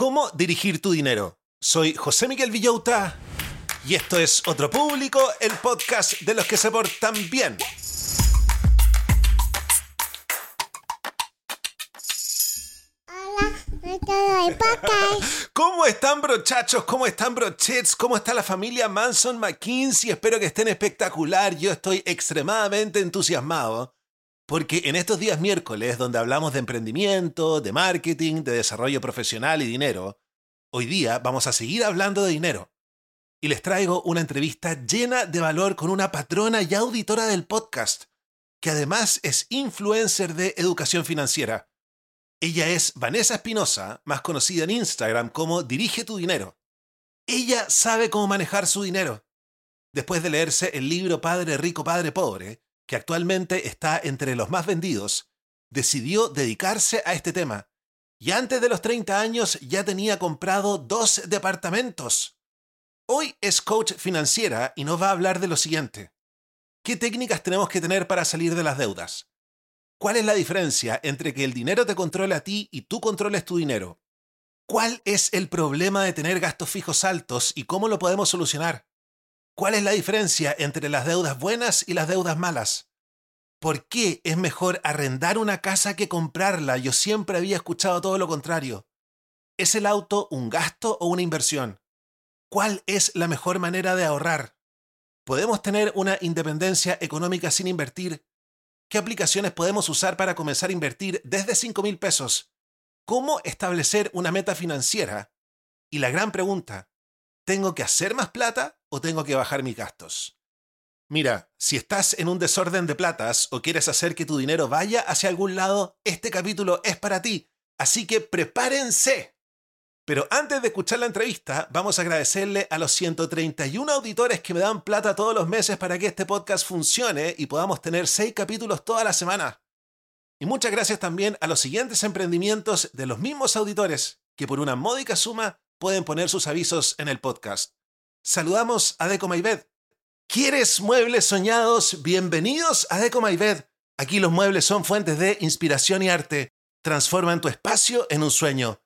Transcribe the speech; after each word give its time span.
¿Cómo 0.00 0.30
dirigir 0.30 0.80
tu 0.80 0.92
dinero? 0.92 1.36
Soy 1.60 1.92
José 1.92 2.26
Miguel 2.26 2.50
Villauta 2.50 3.18
y 3.86 3.96
esto 3.96 4.18
es 4.18 4.42
Otro 4.46 4.70
Público, 4.70 5.20
el 5.40 5.52
podcast 5.52 6.22
de 6.22 6.32
los 6.32 6.46
que 6.46 6.56
se 6.56 6.70
portan 6.70 7.12
bien. 7.30 7.58
¿Cómo 15.52 15.84
están 15.84 16.22
brochachos? 16.22 16.84
¿Cómo 16.84 17.04
están 17.04 17.34
brochets? 17.34 17.94
¿Cómo 17.94 18.16
está 18.16 18.32
la 18.32 18.42
familia 18.42 18.88
Manson 18.88 19.38
McKinsey? 19.38 20.12
Espero 20.12 20.40
que 20.40 20.46
estén 20.46 20.68
espectacular. 20.68 21.58
Yo 21.58 21.72
estoy 21.72 22.02
extremadamente 22.06 23.00
entusiasmado 23.00 23.94
porque 24.50 24.82
en 24.86 24.96
estos 24.96 25.20
días 25.20 25.38
miércoles, 25.40 25.96
donde 25.96 26.18
hablamos 26.18 26.52
de 26.52 26.58
emprendimiento, 26.58 27.60
de 27.60 27.70
marketing, 27.70 28.42
de 28.42 28.50
desarrollo 28.50 29.00
profesional 29.00 29.62
y 29.62 29.66
dinero, 29.66 30.18
hoy 30.72 30.86
día 30.86 31.20
vamos 31.20 31.46
a 31.46 31.52
seguir 31.52 31.84
hablando 31.84 32.24
de 32.24 32.32
dinero. 32.32 32.72
Y 33.40 33.46
les 33.46 33.62
traigo 33.62 34.02
una 34.02 34.20
entrevista 34.20 34.84
llena 34.84 35.24
de 35.24 35.38
valor 35.38 35.76
con 35.76 35.88
una 35.88 36.10
patrona 36.10 36.62
y 36.62 36.74
auditora 36.74 37.26
del 37.26 37.46
podcast, 37.46 38.06
que 38.60 38.70
además 38.70 39.20
es 39.22 39.46
influencer 39.50 40.34
de 40.34 40.52
educación 40.56 41.04
financiera. 41.04 41.70
Ella 42.40 42.70
es 42.70 42.92
Vanessa 42.96 43.36
Espinosa, 43.36 44.02
más 44.04 44.20
conocida 44.20 44.64
en 44.64 44.70
Instagram 44.70 45.28
como 45.28 45.62
Dirige 45.62 46.04
tu 46.04 46.16
dinero. 46.16 46.58
Ella 47.28 47.70
sabe 47.70 48.10
cómo 48.10 48.26
manejar 48.26 48.66
su 48.66 48.82
dinero. 48.82 49.24
Después 49.94 50.24
de 50.24 50.30
leerse 50.30 50.72
el 50.74 50.88
libro 50.88 51.20
Padre 51.20 51.56
Rico, 51.56 51.84
Padre 51.84 52.10
Pobre, 52.10 52.64
que 52.90 52.96
actualmente 52.96 53.68
está 53.68 54.00
entre 54.02 54.34
los 54.34 54.50
más 54.50 54.66
vendidos, 54.66 55.30
decidió 55.70 56.28
dedicarse 56.28 57.04
a 57.06 57.12
este 57.12 57.32
tema. 57.32 57.70
Y 58.18 58.32
antes 58.32 58.60
de 58.60 58.68
los 58.68 58.82
30 58.82 59.20
años 59.20 59.60
ya 59.60 59.84
tenía 59.84 60.18
comprado 60.18 60.76
dos 60.76 61.22
departamentos. 61.28 62.36
Hoy 63.06 63.36
es 63.40 63.62
coach 63.62 63.92
financiera 63.92 64.72
y 64.74 64.82
nos 64.82 65.00
va 65.00 65.06
a 65.06 65.12
hablar 65.12 65.38
de 65.38 65.46
lo 65.46 65.56
siguiente. 65.56 66.12
¿Qué 66.82 66.96
técnicas 66.96 67.44
tenemos 67.44 67.68
que 67.68 67.80
tener 67.80 68.08
para 68.08 68.24
salir 68.24 68.56
de 68.56 68.64
las 68.64 68.76
deudas? 68.76 69.30
¿Cuál 69.96 70.16
es 70.16 70.24
la 70.24 70.34
diferencia 70.34 70.98
entre 71.04 71.32
que 71.32 71.44
el 71.44 71.52
dinero 71.52 71.86
te 71.86 71.94
controle 71.94 72.34
a 72.34 72.42
ti 72.42 72.68
y 72.72 72.82
tú 72.82 73.00
controles 73.00 73.44
tu 73.44 73.58
dinero? 73.58 74.00
¿Cuál 74.66 75.00
es 75.04 75.32
el 75.32 75.48
problema 75.48 76.02
de 76.02 76.12
tener 76.12 76.40
gastos 76.40 76.68
fijos 76.68 77.04
altos 77.04 77.52
y 77.54 77.66
cómo 77.66 77.86
lo 77.86 78.00
podemos 78.00 78.30
solucionar? 78.30 78.89
¿Cuál 79.60 79.74
es 79.74 79.82
la 79.82 79.90
diferencia 79.90 80.56
entre 80.58 80.88
las 80.88 81.04
deudas 81.04 81.38
buenas 81.38 81.84
y 81.86 81.92
las 81.92 82.08
deudas 82.08 82.38
malas? 82.38 82.88
¿Por 83.60 83.86
qué 83.88 84.22
es 84.24 84.38
mejor 84.38 84.80
arrendar 84.84 85.36
una 85.36 85.60
casa 85.60 85.96
que 85.96 86.08
comprarla? 86.08 86.78
Yo 86.78 86.92
siempre 86.94 87.36
había 87.36 87.56
escuchado 87.56 88.00
todo 88.00 88.16
lo 88.16 88.26
contrario. 88.26 88.88
¿Es 89.58 89.74
el 89.74 89.84
auto 89.84 90.28
un 90.30 90.48
gasto 90.48 90.96
o 90.98 91.08
una 91.08 91.20
inversión? 91.20 91.78
¿Cuál 92.50 92.82
es 92.86 93.12
la 93.14 93.28
mejor 93.28 93.58
manera 93.58 93.96
de 93.96 94.06
ahorrar? 94.06 94.56
¿Podemos 95.26 95.60
tener 95.60 95.92
una 95.94 96.16
independencia 96.22 96.96
económica 96.98 97.50
sin 97.50 97.66
invertir? 97.66 98.24
¿Qué 98.88 98.96
aplicaciones 98.96 99.52
podemos 99.52 99.90
usar 99.90 100.16
para 100.16 100.34
comenzar 100.34 100.70
a 100.70 100.72
invertir 100.72 101.20
desde 101.22 101.54
5 101.54 101.82
mil 101.82 101.98
pesos? 101.98 102.50
¿Cómo 103.04 103.42
establecer 103.44 104.10
una 104.14 104.32
meta 104.32 104.54
financiera? 104.54 105.34
Y 105.90 105.98
la 105.98 106.08
gran 106.08 106.32
pregunta, 106.32 106.89
¿tengo 107.50 107.74
que 107.74 107.82
hacer 107.82 108.14
más 108.14 108.30
plata 108.30 108.78
o 108.90 109.00
tengo 109.00 109.24
que 109.24 109.34
bajar 109.34 109.64
mis 109.64 109.74
gastos? 109.74 110.38
Mira, 111.08 111.50
si 111.58 111.74
estás 111.74 112.14
en 112.16 112.28
un 112.28 112.38
desorden 112.38 112.86
de 112.86 112.94
platas 112.94 113.48
o 113.50 113.60
quieres 113.60 113.88
hacer 113.88 114.14
que 114.14 114.24
tu 114.24 114.38
dinero 114.38 114.68
vaya 114.68 115.00
hacia 115.00 115.28
algún 115.28 115.56
lado, 115.56 115.98
este 116.04 116.30
capítulo 116.30 116.80
es 116.84 116.96
para 116.96 117.22
ti. 117.22 117.50
Así 117.76 118.06
que 118.06 118.20
prepárense. 118.20 119.34
Pero 120.04 120.28
antes 120.30 120.62
de 120.62 120.68
escuchar 120.68 121.00
la 121.00 121.06
entrevista, 121.06 121.66
vamos 121.72 121.98
a 121.98 122.02
agradecerle 122.02 122.68
a 122.70 122.78
los 122.78 122.92
131 122.92 123.90
auditores 123.90 124.40
que 124.42 124.54
me 124.54 124.60
dan 124.60 124.84
plata 124.84 125.16
todos 125.16 125.34
los 125.34 125.48
meses 125.48 125.76
para 125.76 125.98
que 125.98 126.06
este 126.06 126.26
podcast 126.26 126.64
funcione 126.64 127.34
y 127.36 127.46
podamos 127.46 127.82
tener 127.82 128.06
6 128.06 128.32
capítulos 128.32 128.84
toda 128.84 129.02
la 129.02 129.12
semana. 129.12 129.60
Y 130.38 130.46
muchas 130.46 130.70
gracias 130.70 131.00
también 131.00 131.36
a 131.40 131.48
los 131.48 131.58
siguientes 131.58 132.04
emprendimientos 132.04 132.90
de 132.92 133.06
los 133.06 133.18
mismos 133.18 133.56
auditores 133.56 134.20
que 134.36 134.46
por 134.46 134.60
una 134.60 134.76
módica 134.76 135.16
suma 135.16 135.59
pueden 135.80 136.04
poner 136.04 136.28
sus 136.28 136.46
avisos 136.46 136.94
en 136.98 137.08
el 137.08 137.18
podcast. 137.18 137.72
Saludamos 138.22 138.96
a 138.98 139.08
Deco 139.08 139.30
¿Quieres 140.28 140.80
muebles 140.80 141.24
soñados? 141.24 142.02
Bienvenidos 142.02 142.86
a 142.90 142.98
Deco 142.98 143.22
Aquí 143.96 144.20
los 144.20 144.30
muebles 144.30 144.66
son 144.66 144.84
fuentes 144.84 145.18
de 145.18 145.38
inspiración 145.40 146.02
y 146.02 146.10
arte. 146.10 146.52
Transforman 146.82 147.40
tu 147.40 147.48
espacio 147.48 148.06
en 148.10 148.22
un 148.22 148.30
sueño. 148.30 148.82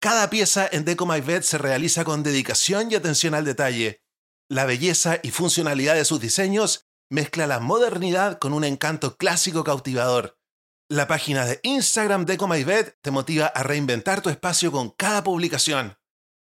Cada 0.00 0.30
pieza 0.30 0.66
en 0.72 0.86
Deco 0.86 1.06
se 1.42 1.58
realiza 1.58 2.04
con 2.04 2.22
dedicación 2.22 2.90
y 2.90 2.94
atención 2.94 3.34
al 3.34 3.44
detalle. 3.44 4.02
La 4.48 4.64
belleza 4.64 5.20
y 5.22 5.30
funcionalidad 5.30 5.96
de 5.96 6.06
sus 6.06 6.18
diseños 6.18 6.86
mezcla 7.10 7.46
la 7.46 7.60
modernidad 7.60 8.38
con 8.38 8.54
un 8.54 8.64
encanto 8.64 9.18
clásico 9.18 9.64
cautivador. 9.64 10.38
La 10.88 11.06
página 11.06 11.44
de 11.44 11.60
Instagram 11.62 12.24
Deco 12.24 12.48
te 13.02 13.10
motiva 13.10 13.46
a 13.48 13.62
reinventar 13.62 14.22
tu 14.22 14.30
espacio 14.30 14.72
con 14.72 14.90
cada 14.90 15.22
publicación. 15.22 15.97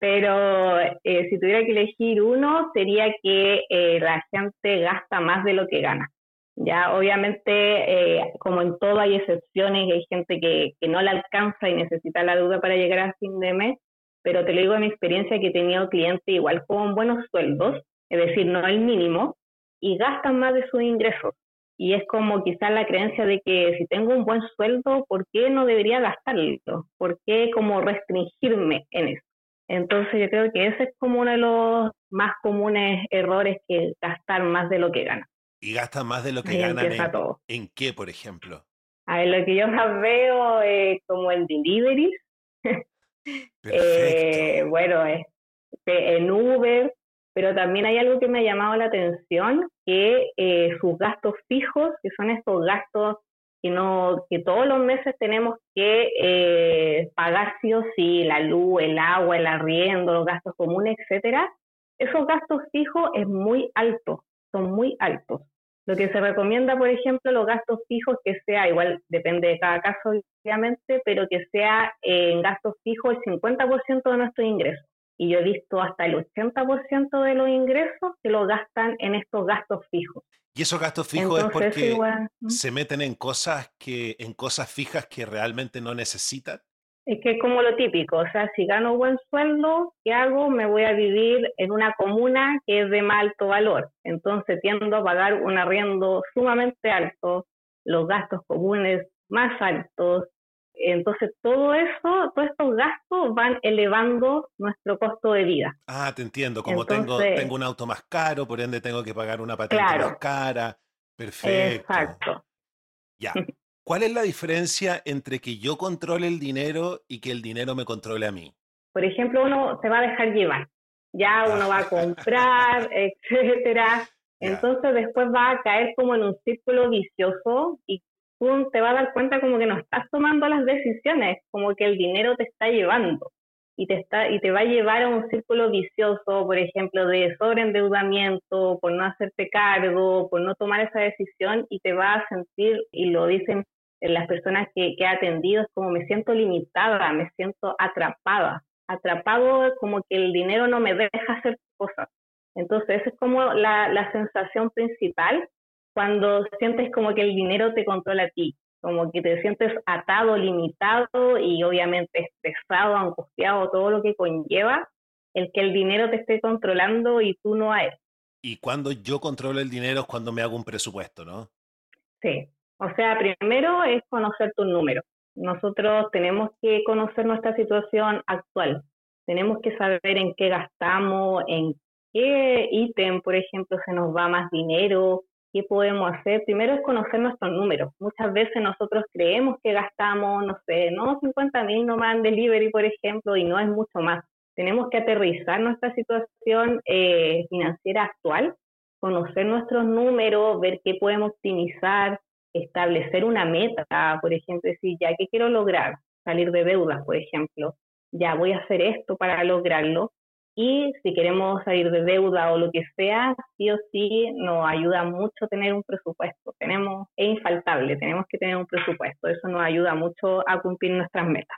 pero 0.06 0.80
eh, 0.80 1.30
si 1.32 1.40
tuviera 1.40 1.66
que 1.66 1.72
elegir 1.72 2.22
uno, 2.22 2.70
sería 2.76 3.12
que 3.24 3.64
eh, 3.68 4.00
la 4.00 4.24
gente 4.30 4.82
gasta 4.82 5.20
más 5.20 5.44
de 5.44 5.54
lo 5.54 5.66
que 5.66 5.82
gana. 5.82 6.12
Ya, 6.56 6.96
obviamente, 6.96 7.50
eh, 7.50 8.34
como 8.40 8.62
en 8.62 8.78
todo 8.78 9.00
hay 9.00 9.16
excepciones, 9.16 9.92
hay 9.92 10.06
gente 10.08 10.40
que, 10.40 10.74
que 10.80 10.88
no 10.90 11.02
la 11.02 11.10
alcanza 11.10 11.70
y 11.70 11.74
necesita 11.74 12.22
la 12.22 12.36
deuda 12.36 12.62
para 12.62 12.76
llegar 12.76 13.00
a 13.00 13.16
fin 13.20 13.40
de 13.40 13.54
mes, 13.54 13.78
pero 14.22 14.46
te 14.46 14.54
lo 14.54 14.62
digo 14.62 14.76
en 14.76 14.82
mi 14.82 14.88
experiencia 14.88 15.40
que 15.40 15.48
he 15.48 15.52
tenido 15.52 15.90
clientes 15.90 16.24
igual 16.28 16.64
con 16.68 16.94
buenos 16.94 17.26
sueldos, 17.32 17.82
es 18.12 18.28
decir, 18.28 18.46
no 18.46 18.64
el 18.68 18.82
mínimo, 18.82 19.36
y 19.82 19.98
gastan 19.98 20.38
más 20.38 20.54
de 20.54 20.68
sus 20.68 20.84
ingresos. 20.84 21.34
Y 21.80 21.96
es 21.96 22.04
como 22.08 22.44
quizás 22.44 22.70
la 22.70 22.86
creencia 22.86 23.26
de 23.26 23.42
que 23.44 23.76
si 23.80 23.88
tengo 23.88 24.14
un 24.14 24.24
buen 24.24 24.44
sueldo, 24.56 25.04
¿por 25.10 25.26
qué 25.34 25.50
no 25.50 25.66
debería 25.66 26.00
gastarlo? 26.00 26.86
¿Por 27.00 27.18
qué 27.26 27.50
como 27.52 27.82
restringirme 27.82 28.86
en 28.92 29.08
eso? 29.08 29.25
Entonces 29.68 30.20
yo 30.20 30.30
creo 30.30 30.52
que 30.52 30.68
ese 30.68 30.84
es 30.84 30.90
como 30.98 31.22
uno 31.22 31.32
de 31.32 31.38
los 31.38 31.92
más 32.10 32.34
comunes 32.42 33.06
errores 33.10 33.58
que 33.68 33.94
gastar 34.02 34.44
más 34.44 34.70
de 34.70 34.80
lo 34.80 34.92
que 34.92 35.04
gana. 35.04 35.28
¿Y 35.60 35.74
gastan 35.74 36.08
más 36.08 36.24
de 36.24 36.32
lo 36.32 36.44
que 36.44 36.58
ganan 36.60 36.92
en, 36.92 37.02
en, 37.48 37.70
qué, 37.74 37.94
por 37.94 38.10
ejemplo? 38.10 38.64
A 39.08 39.18
ver, 39.18 39.28
lo 39.28 39.46
que 39.46 39.56
yo 39.56 39.68
más 39.68 40.02
veo 40.02 40.62
es 40.62 41.00
como 41.08 41.32
en 41.32 41.48
deliveries. 41.48 42.20
eh, 43.64 44.64
bueno, 44.68 45.04
en 45.86 46.32
Uber, 46.32 46.94
pero 47.34 47.56
también 47.56 47.86
hay 47.86 47.98
algo 47.98 48.20
que 48.20 48.28
me 48.28 48.40
ha 48.40 48.44
llamado 48.44 48.76
la 48.76 48.86
atención, 48.86 49.68
que 49.86 50.32
eh, 50.38 50.78
sus 50.80 50.98
gastos 50.98 51.36
fijos, 51.48 51.90
que 52.02 52.10
son 52.16 52.30
estos 52.30 52.66
gastos 52.66 53.18
que, 53.66 53.72
no, 53.72 54.28
que 54.30 54.44
todos 54.44 54.68
los 54.68 54.78
meses 54.78 55.16
tenemos 55.18 55.58
que 55.74 56.12
eh, 56.22 57.10
pagar 57.16 57.56
sí 57.62 57.74
o 57.74 57.82
sí, 57.96 58.24
la 58.24 58.40
luz, 58.40 58.84
el 58.84 59.00
agua, 59.00 59.38
el 59.38 59.48
arriendo, 59.48 60.14
los 60.14 60.24
gastos 60.24 60.54
comunes, 60.56 60.96
etcétera, 61.00 61.52
esos 61.98 62.28
gastos 62.28 62.62
fijos 62.72 63.10
es 63.16 63.28
muy 63.28 63.72
alto, 63.74 64.24
son 64.52 64.70
muy 64.70 64.96
altos. 65.00 65.42
Lo 65.88 65.96
que 65.96 66.10
se 66.10 66.22
recomienda, 66.22 66.78
por 66.78 66.90
ejemplo, 66.90 67.32
los 67.32 67.48
gastos 67.48 67.80
fijos 67.88 68.18
que 68.24 68.40
sea, 68.46 68.70
igual 68.70 69.02
depende 69.10 69.48
de 69.48 69.58
cada 69.58 69.82
caso, 69.82 70.12
obviamente, 70.44 71.02
pero 71.04 71.26
que 71.28 71.46
sea 71.52 71.92
en 72.04 72.44
gastos 72.44 72.76
fijos 72.84 73.16
el 73.16 73.34
50% 73.34 74.12
de 74.12 74.18
nuestro 74.18 74.44
ingreso 74.44 74.86
y 75.18 75.32
yo 75.32 75.40
he 75.40 75.44
visto 75.44 75.82
hasta 75.82 76.06
el 76.06 76.18
80% 76.18 77.24
de 77.24 77.34
los 77.34 77.50
ingresos 77.50 78.14
que 78.22 78.30
lo 78.30 78.46
gastan 78.46 78.96
en 79.00 79.16
estos 79.16 79.48
gastos 79.48 79.88
fijos. 79.90 80.24
Y 80.58 80.62
esos 80.62 80.80
gastos 80.80 81.08
fijos 81.08 81.40
es 81.40 81.50
porque 81.52 81.98
se 82.48 82.72
meten 82.72 83.02
en 83.02 83.16
cosas 83.16 83.76
que 83.78 84.16
en 84.20 84.34
cosas 84.34 84.72
fijas 84.72 85.06
que 85.08 85.26
realmente 85.26 85.82
no 85.82 85.94
necesitan. 85.94 86.62
Es 87.06 87.20
que 87.22 87.32
es 87.32 87.42
como 87.42 87.62
lo 87.62 87.76
típico, 87.76 88.18
o 88.18 88.32
sea, 88.32 88.50
si 88.56 88.66
gano 88.66 88.98
buen 88.98 89.20
sueldo, 89.30 89.94
¿qué 90.04 90.14
hago? 90.14 90.50
Me 90.50 90.66
voy 90.66 90.86
a 90.86 90.94
vivir 90.94 91.54
en 91.58 91.72
una 91.72 91.94
comuna 91.94 92.60
que 92.66 92.82
es 92.82 92.90
de 92.90 93.02
más 93.04 93.26
alto 93.26 93.48
valor. 93.48 93.92
Entonces 94.04 94.60
tiendo 94.62 94.96
a 94.96 95.04
pagar 95.04 95.44
un 95.44 95.58
arriendo 95.58 96.24
sumamente 96.34 96.90
alto, 96.90 97.46
los 97.86 98.08
gastos 98.08 98.42
comunes 98.48 99.06
más 99.30 99.62
altos, 99.62 100.24
entonces, 100.78 101.32
todo 101.42 101.74
eso, 101.74 102.32
todos 102.36 102.50
estos 102.50 102.76
gastos 102.76 103.34
van 103.34 103.60
elevando 103.62 104.50
nuestro 104.58 104.98
costo 104.98 105.34
de 105.34 105.44
vida. 105.44 105.78
Ah, 105.88 106.12
te 106.16 106.22
entiendo. 106.22 106.64
Como 106.64 106.86
tengo, 106.86 107.18
tengo 107.18 107.56
un 107.56 107.64
auto 107.64 107.86
más 107.86 108.04
caro, 108.10 108.48
por 108.48 108.60
ende 108.62 108.82
tengo 108.82 109.04
que 109.04 109.14
pagar 109.14 109.42
una 109.42 109.56
patente 109.56 109.84
más 109.84 110.18
cara. 110.18 110.78
Perfecto. 111.16 111.82
Exacto. 111.82 112.46
Ya. 113.20 113.34
¿Cuál 113.86 114.04
es 114.04 114.14
la 114.14 114.24
diferencia 114.24 115.02
entre 115.06 115.40
que 115.40 115.58
yo 115.58 115.78
controle 115.78 116.28
el 116.28 116.40
dinero 116.40 117.02
y 117.08 117.20
que 117.20 117.32
el 117.32 117.42
dinero 117.42 117.76
me 117.76 117.86
controle 117.86 118.26
a 118.26 118.32
mí? 118.32 118.52
Por 118.92 119.06
ejemplo, 119.06 119.44
uno 119.44 119.80
se 119.82 119.90
va 119.90 120.00
a 120.00 120.02
dejar 120.02 120.34
llevar. 120.34 120.68
Ya 121.14 121.46
uno 121.48 121.70
va 121.70 121.80
a 121.80 121.90
comprar, 121.90 122.90
etcétera. 122.92 124.10
Entonces 124.40 124.94
después 124.94 125.28
va 125.28 125.52
a 125.52 125.62
caer 125.62 125.94
como 125.96 126.16
en 126.16 126.24
un 126.24 126.38
círculo 126.44 126.90
vicioso 126.90 127.80
y 127.88 128.02
te 128.72 128.82
vas 128.82 128.92
a 128.92 129.04
dar 129.04 129.14
cuenta 129.14 129.40
como 129.42 129.58
que 129.60 129.66
no 129.66 129.78
estás 129.78 130.10
tomando 130.12 130.48
las 130.48 130.66
decisiones, 130.66 131.38
como 131.52 131.76
que 131.76 131.86
el 131.86 131.98
dinero 131.98 132.36
te 132.36 132.44
está 132.44 132.70
llevando 132.70 133.32
y 133.78 133.88
te, 133.88 133.96
está, 134.00 134.30
y 134.30 134.40
te 134.40 134.52
va 134.52 134.62
a 134.62 134.66
llevar 134.66 135.04
a 135.04 135.10
un 135.10 135.30
círculo 135.30 135.70
vicioso, 135.70 136.46
por 136.46 136.58
ejemplo, 136.58 137.08
de 137.08 137.36
sobreendeudamiento, 137.38 138.80
por 138.82 138.92
no 138.94 139.06
hacerte 139.06 139.50
cargo, 139.50 140.30
por 140.30 140.42
no 140.42 140.56
tomar 140.56 140.82
esa 140.82 141.00
decisión 141.02 141.66
y 141.70 141.80
te 141.80 141.94
va 141.94 142.14
a 142.14 142.28
sentir, 142.30 142.82
y 142.92 143.08
lo 143.08 143.28
dicen 143.28 143.64
las 144.02 144.28
personas 144.28 144.68
que, 144.76 144.96
que 144.98 145.04
he 145.04 145.08
atendido, 145.08 145.64
es 145.64 145.68
como 145.74 145.90
me 145.90 146.06
siento 146.06 146.34
limitada, 146.34 147.12
me 147.12 147.30
siento 147.36 147.76
atrapada, 147.80 148.64
atrapado 148.88 149.74
como 149.80 150.02
que 150.10 150.16
el 150.16 150.32
dinero 150.32 150.68
no 150.68 150.80
me 150.80 150.94
deja 150.94 151.34
hacer 151.34 151.58
cosas. 151.78 152.08
Entonces, 152.56 153.02
esa 153.02 153.10
es 153.10 153.18
como 153.18 153.44
la 153.54 154.12
sensación 154.14 154.70
principal 154.70 155.50
cuando 155.96 156.44
sientes 156.60 156.92
como 156.92 157.16
que 157.16 157.22
el 157.22 157.34
dinero 157.34 157.74
te 157.74 157.86
controla 157.86 158.24
a 158.24 158.30
ti, 158.30 158.56
como 158.82 159.12
que 159.12 159.22
te 159.22 159.42
sientes 159.42 159.72
atado, 159.86 160.38
limitado 160.38 161.40
y 161.40 161.64
obviamente 161.64 162.30
estresado, 162.30 162.96
angustiado, 162.96 163.72
todo 163.72 163.90
lo 163.90 164.04
que 164.04 164.14
conlleva 164.14 164.88
el 165.34 165.52
que 165.54 165.62
el 165.62 165.74
dinero 165.74 166.10
te 166.10 166.18
esté 166.18 166.40
controlando 166.40 167.22
y 167.22 167.38
tú 167.42 167.56
no 167.56 167.72
a 167.72 167.84
él. 167.84 167.94
Y 168.42 168.58
cuando 168.58 168.92
yo 168.92 169.20
controlo 169.20 169.60
el 169.60 169.70
dinero 169.70 170.02
es 170.02 170.06
cuando 170.06 170.32
me 170.32 170.42
hago 170.42 170.56
un 170.56 170.64
presupuesto, 170.64 171.26
¿no? 171.26 171.50
Sí, 172.22 172.48
o 172.78 172.94
sea, 172.96 173.18
primero 173.18 173.84
es 173.84 174.04
conocer 174.10 174.52
tus 174.56 174.68
números. 174.68 175.04
Nosotros 175.36 176.08
tenemos 176.12 176.52
que 176.62 176.84
conocer 176.86 177.26
nuestra 177.26 177.56
situación 177.56 178.22
actual. 178.28 178.84
Tenemos 179.26 179.60
que 179.62 179.76
saber 179.78 180.00
en 180.04 180.34
qué 180.36 180.50
gastamos, 180.50 181.44
en 181.48 181.74
qué 182.14 182.70
ítem, 182.72 183.22
por 183.22 183.36
ejemplo, 183.36 183.78
se 183.86 183.94
nos 183.94 184.16
va 184.16 184.28
más 184.28 184.50
dinero, 184.52 185.24
¿Qué 185.56 185.64
podemos 185.64 186.12
hacer? 186.12 186.44
Primero 186.44 186.74
es 186.74 186.82
conocer 186.82 187.18
nuestros 187.18 187.50
números. 187.54 187.94
Muchas 187.98 188.34
veces 188.34 188.62
nosotros 188.62 189.06
creemos 189.14 189.56
que 189.64 189.72
gastamos, 189.72 190.46
no 190.46 190.58
sé, 190.66 190.92
no 190.92 191.18
50 191.22 191.64
mil 191.64 191.86
nomás 191.86 192.18
en 192.18 192.24
delivery, 192.24 192.72
por 192.72 192.84
ejemplo, 192.84 193.38
y 193.38 193.46
no 193.46 193.58
es 193.58 193.70
mucho 193.70 194.00
más. 194.02 194.26
Tenemos 194.54 194.90
que 194.90 194.98
aterrizar 194.98 195.62
nuestra 195.62 195.96
situación 195.96 196.82
eh, 196.84 197.46
financiera 197.50 198.04
actual, 198.04 198.54
conocer 199.00 199.46
nuestros 199.46 199.86
números, 199.86 200.60
ver 200.60 200.82
qué 200.84 200.96
podemos 201.00 201.32
optimizar, 201.32 202.20
establecer 202.52 203.24
una 203.24 203.46
meta, 203.46 203.86
por 204.22 204.34
ejemplo, 204.34 204.70
decir, 204.70 204.98
ya, 205.00 205.16
¿qué 205.18 205.30
quiero 205.30 205.48
lograr? 205.48 206.00
Salir 206.26 206.52
de 206.52 206.66
deudas, 206.66 207.06
por 207.06 207.16
ejemplo. 207.16 207.76
Ya 208.12 208.36
voy 208.36 208.52
a 208.52 208.58
hacer 208.58 208.82
esto 208.82 209.16
para 209.16 209.42
lograrlo 209.46 210.12
y 210.56 210.94
si 211.04 211.14
queremos 211.14 211.62
salir 211.66 211.92
de 211.92 212.04
deuda 212.04 212.52
o 212.52 212.58
lo 212.58 212.72
que 212.72 212.84
sea, 212.96 213.36
sí 213.58 213.70
o 213.70 213.78
sí 213.92 214.32
nos 214.36 214.66
ayuda 214.66 215.04
mucho 215.04 215.48
tener 215.50 215.74
un 215.74 215.84
presupuesto. 215.84 216.56
Tenemos, 216.58 217.08
es 217.18 217.38
infaltable, 217.38 217.98
tenemos 217.98 218.26
que 218.30 218.38
tener 218.38 218.56
un 218.56 218.66
presupuesto. 218.66 219.28
Eso 219.28 219.50
nos 219.50 219.62
ayuda 219.62 219.94
mucho 219.96 220.48
a 220.48 220.62
cumplir 220.62 220.92
nuestras 220.92 221.28
metas. 221.28 221.58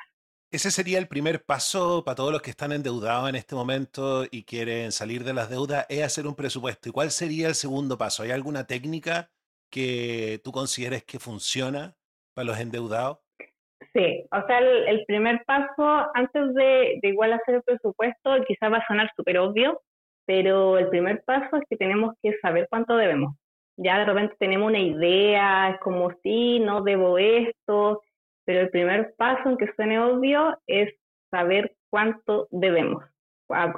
Ese 0.49 0.71
sería 0.71 0.97
el 0.97 1.07
primer 1.07 1.43
paso 1.43 2.03
para 2.03 2.15
todos 2.15 2.31
los 2.31 2.41
que 2.41 2.49
están 2.49 2.71
endeudados 2.71 3.29
en 3.29 3.35
este 3.35 3.53
momento 3.53 4.25
y 4.31 4.43
quieren 4.43 4.91
salir 4.91 5.23
de 5.23 5.33
las 5.33 5.49
deudas, 5.49 5.85
es 5.89 6.03
hacer 6.03 6.25
un 6.25 6.35
presupuesto. 6.35 6.89
¿Y 6.89 6.91
cuál 6.91 7.11
sería 7.11 7.49
el 7.49 7.55
segundo 7.55 7.97
paso? 7.97 8.23
¿Hay 8.23 8.31
alguna 8.31 8.65
técnica 8.65 9.29
que 9.69 10.39
tú 10.43 10.51
consideres 10.51 11.03
que 11.03 11.19
funciona 11.19 11.97
para 12.33 12.45
los 12.45 12.59
endeudados? 12.59 13.19
Sí, 13.93 14.23
o 14.31 14.47
sea, 14.47 14.59
el, 14.59 15.05
primer 15.05 15.43
paso, 15.45 16.09
antes 16.13 16.53
de, 16.53 16.99
igual 17.03 17.33
hacer 17.33 17.55
el 17.55 17.63
presupuesto, 17.63 18.43
quizás 18.47 18.71
va 18.71 18.77
a 18.77 18.87
sonar 18.87 19.09
súper 19.15 19.37
obvio, 19.37 19.81
pero 20.25 20.77
el 20.77 20.89
primer 20.89 21.23
paso 21.23 21.57
es 21.57 21.63
que 21.69 21.77
tenemos 21.77 22.15
que 22.21 22.37
saber 22.41 22.67
cuánto 22.69 22.95
debemos. 22.97 23.35
Ya 23.77 23.99
de 23.99 24.05
repente 24.05 24.35
tenemos 24.39 24.69
una 24.69 24.79
idea, 24.79 25.69
es 25.69 25.79
como 25.79 26.11
sí, 26.23 26.59
no 26.59 26.81
debo 26.81 27.17
esto, 27.19 28.01
pero 28.45 28.61
el 28.61 28.69
primer 28.69 29.13
paso, 29.17 29.41
aunque 29.45 29.71
suene 29.75 29.99
obvio, 29.99 30.57
es 30.65 30.93
saber 31.29 31.75
cuánto 31.89 32.47
debemos 32.51 33.03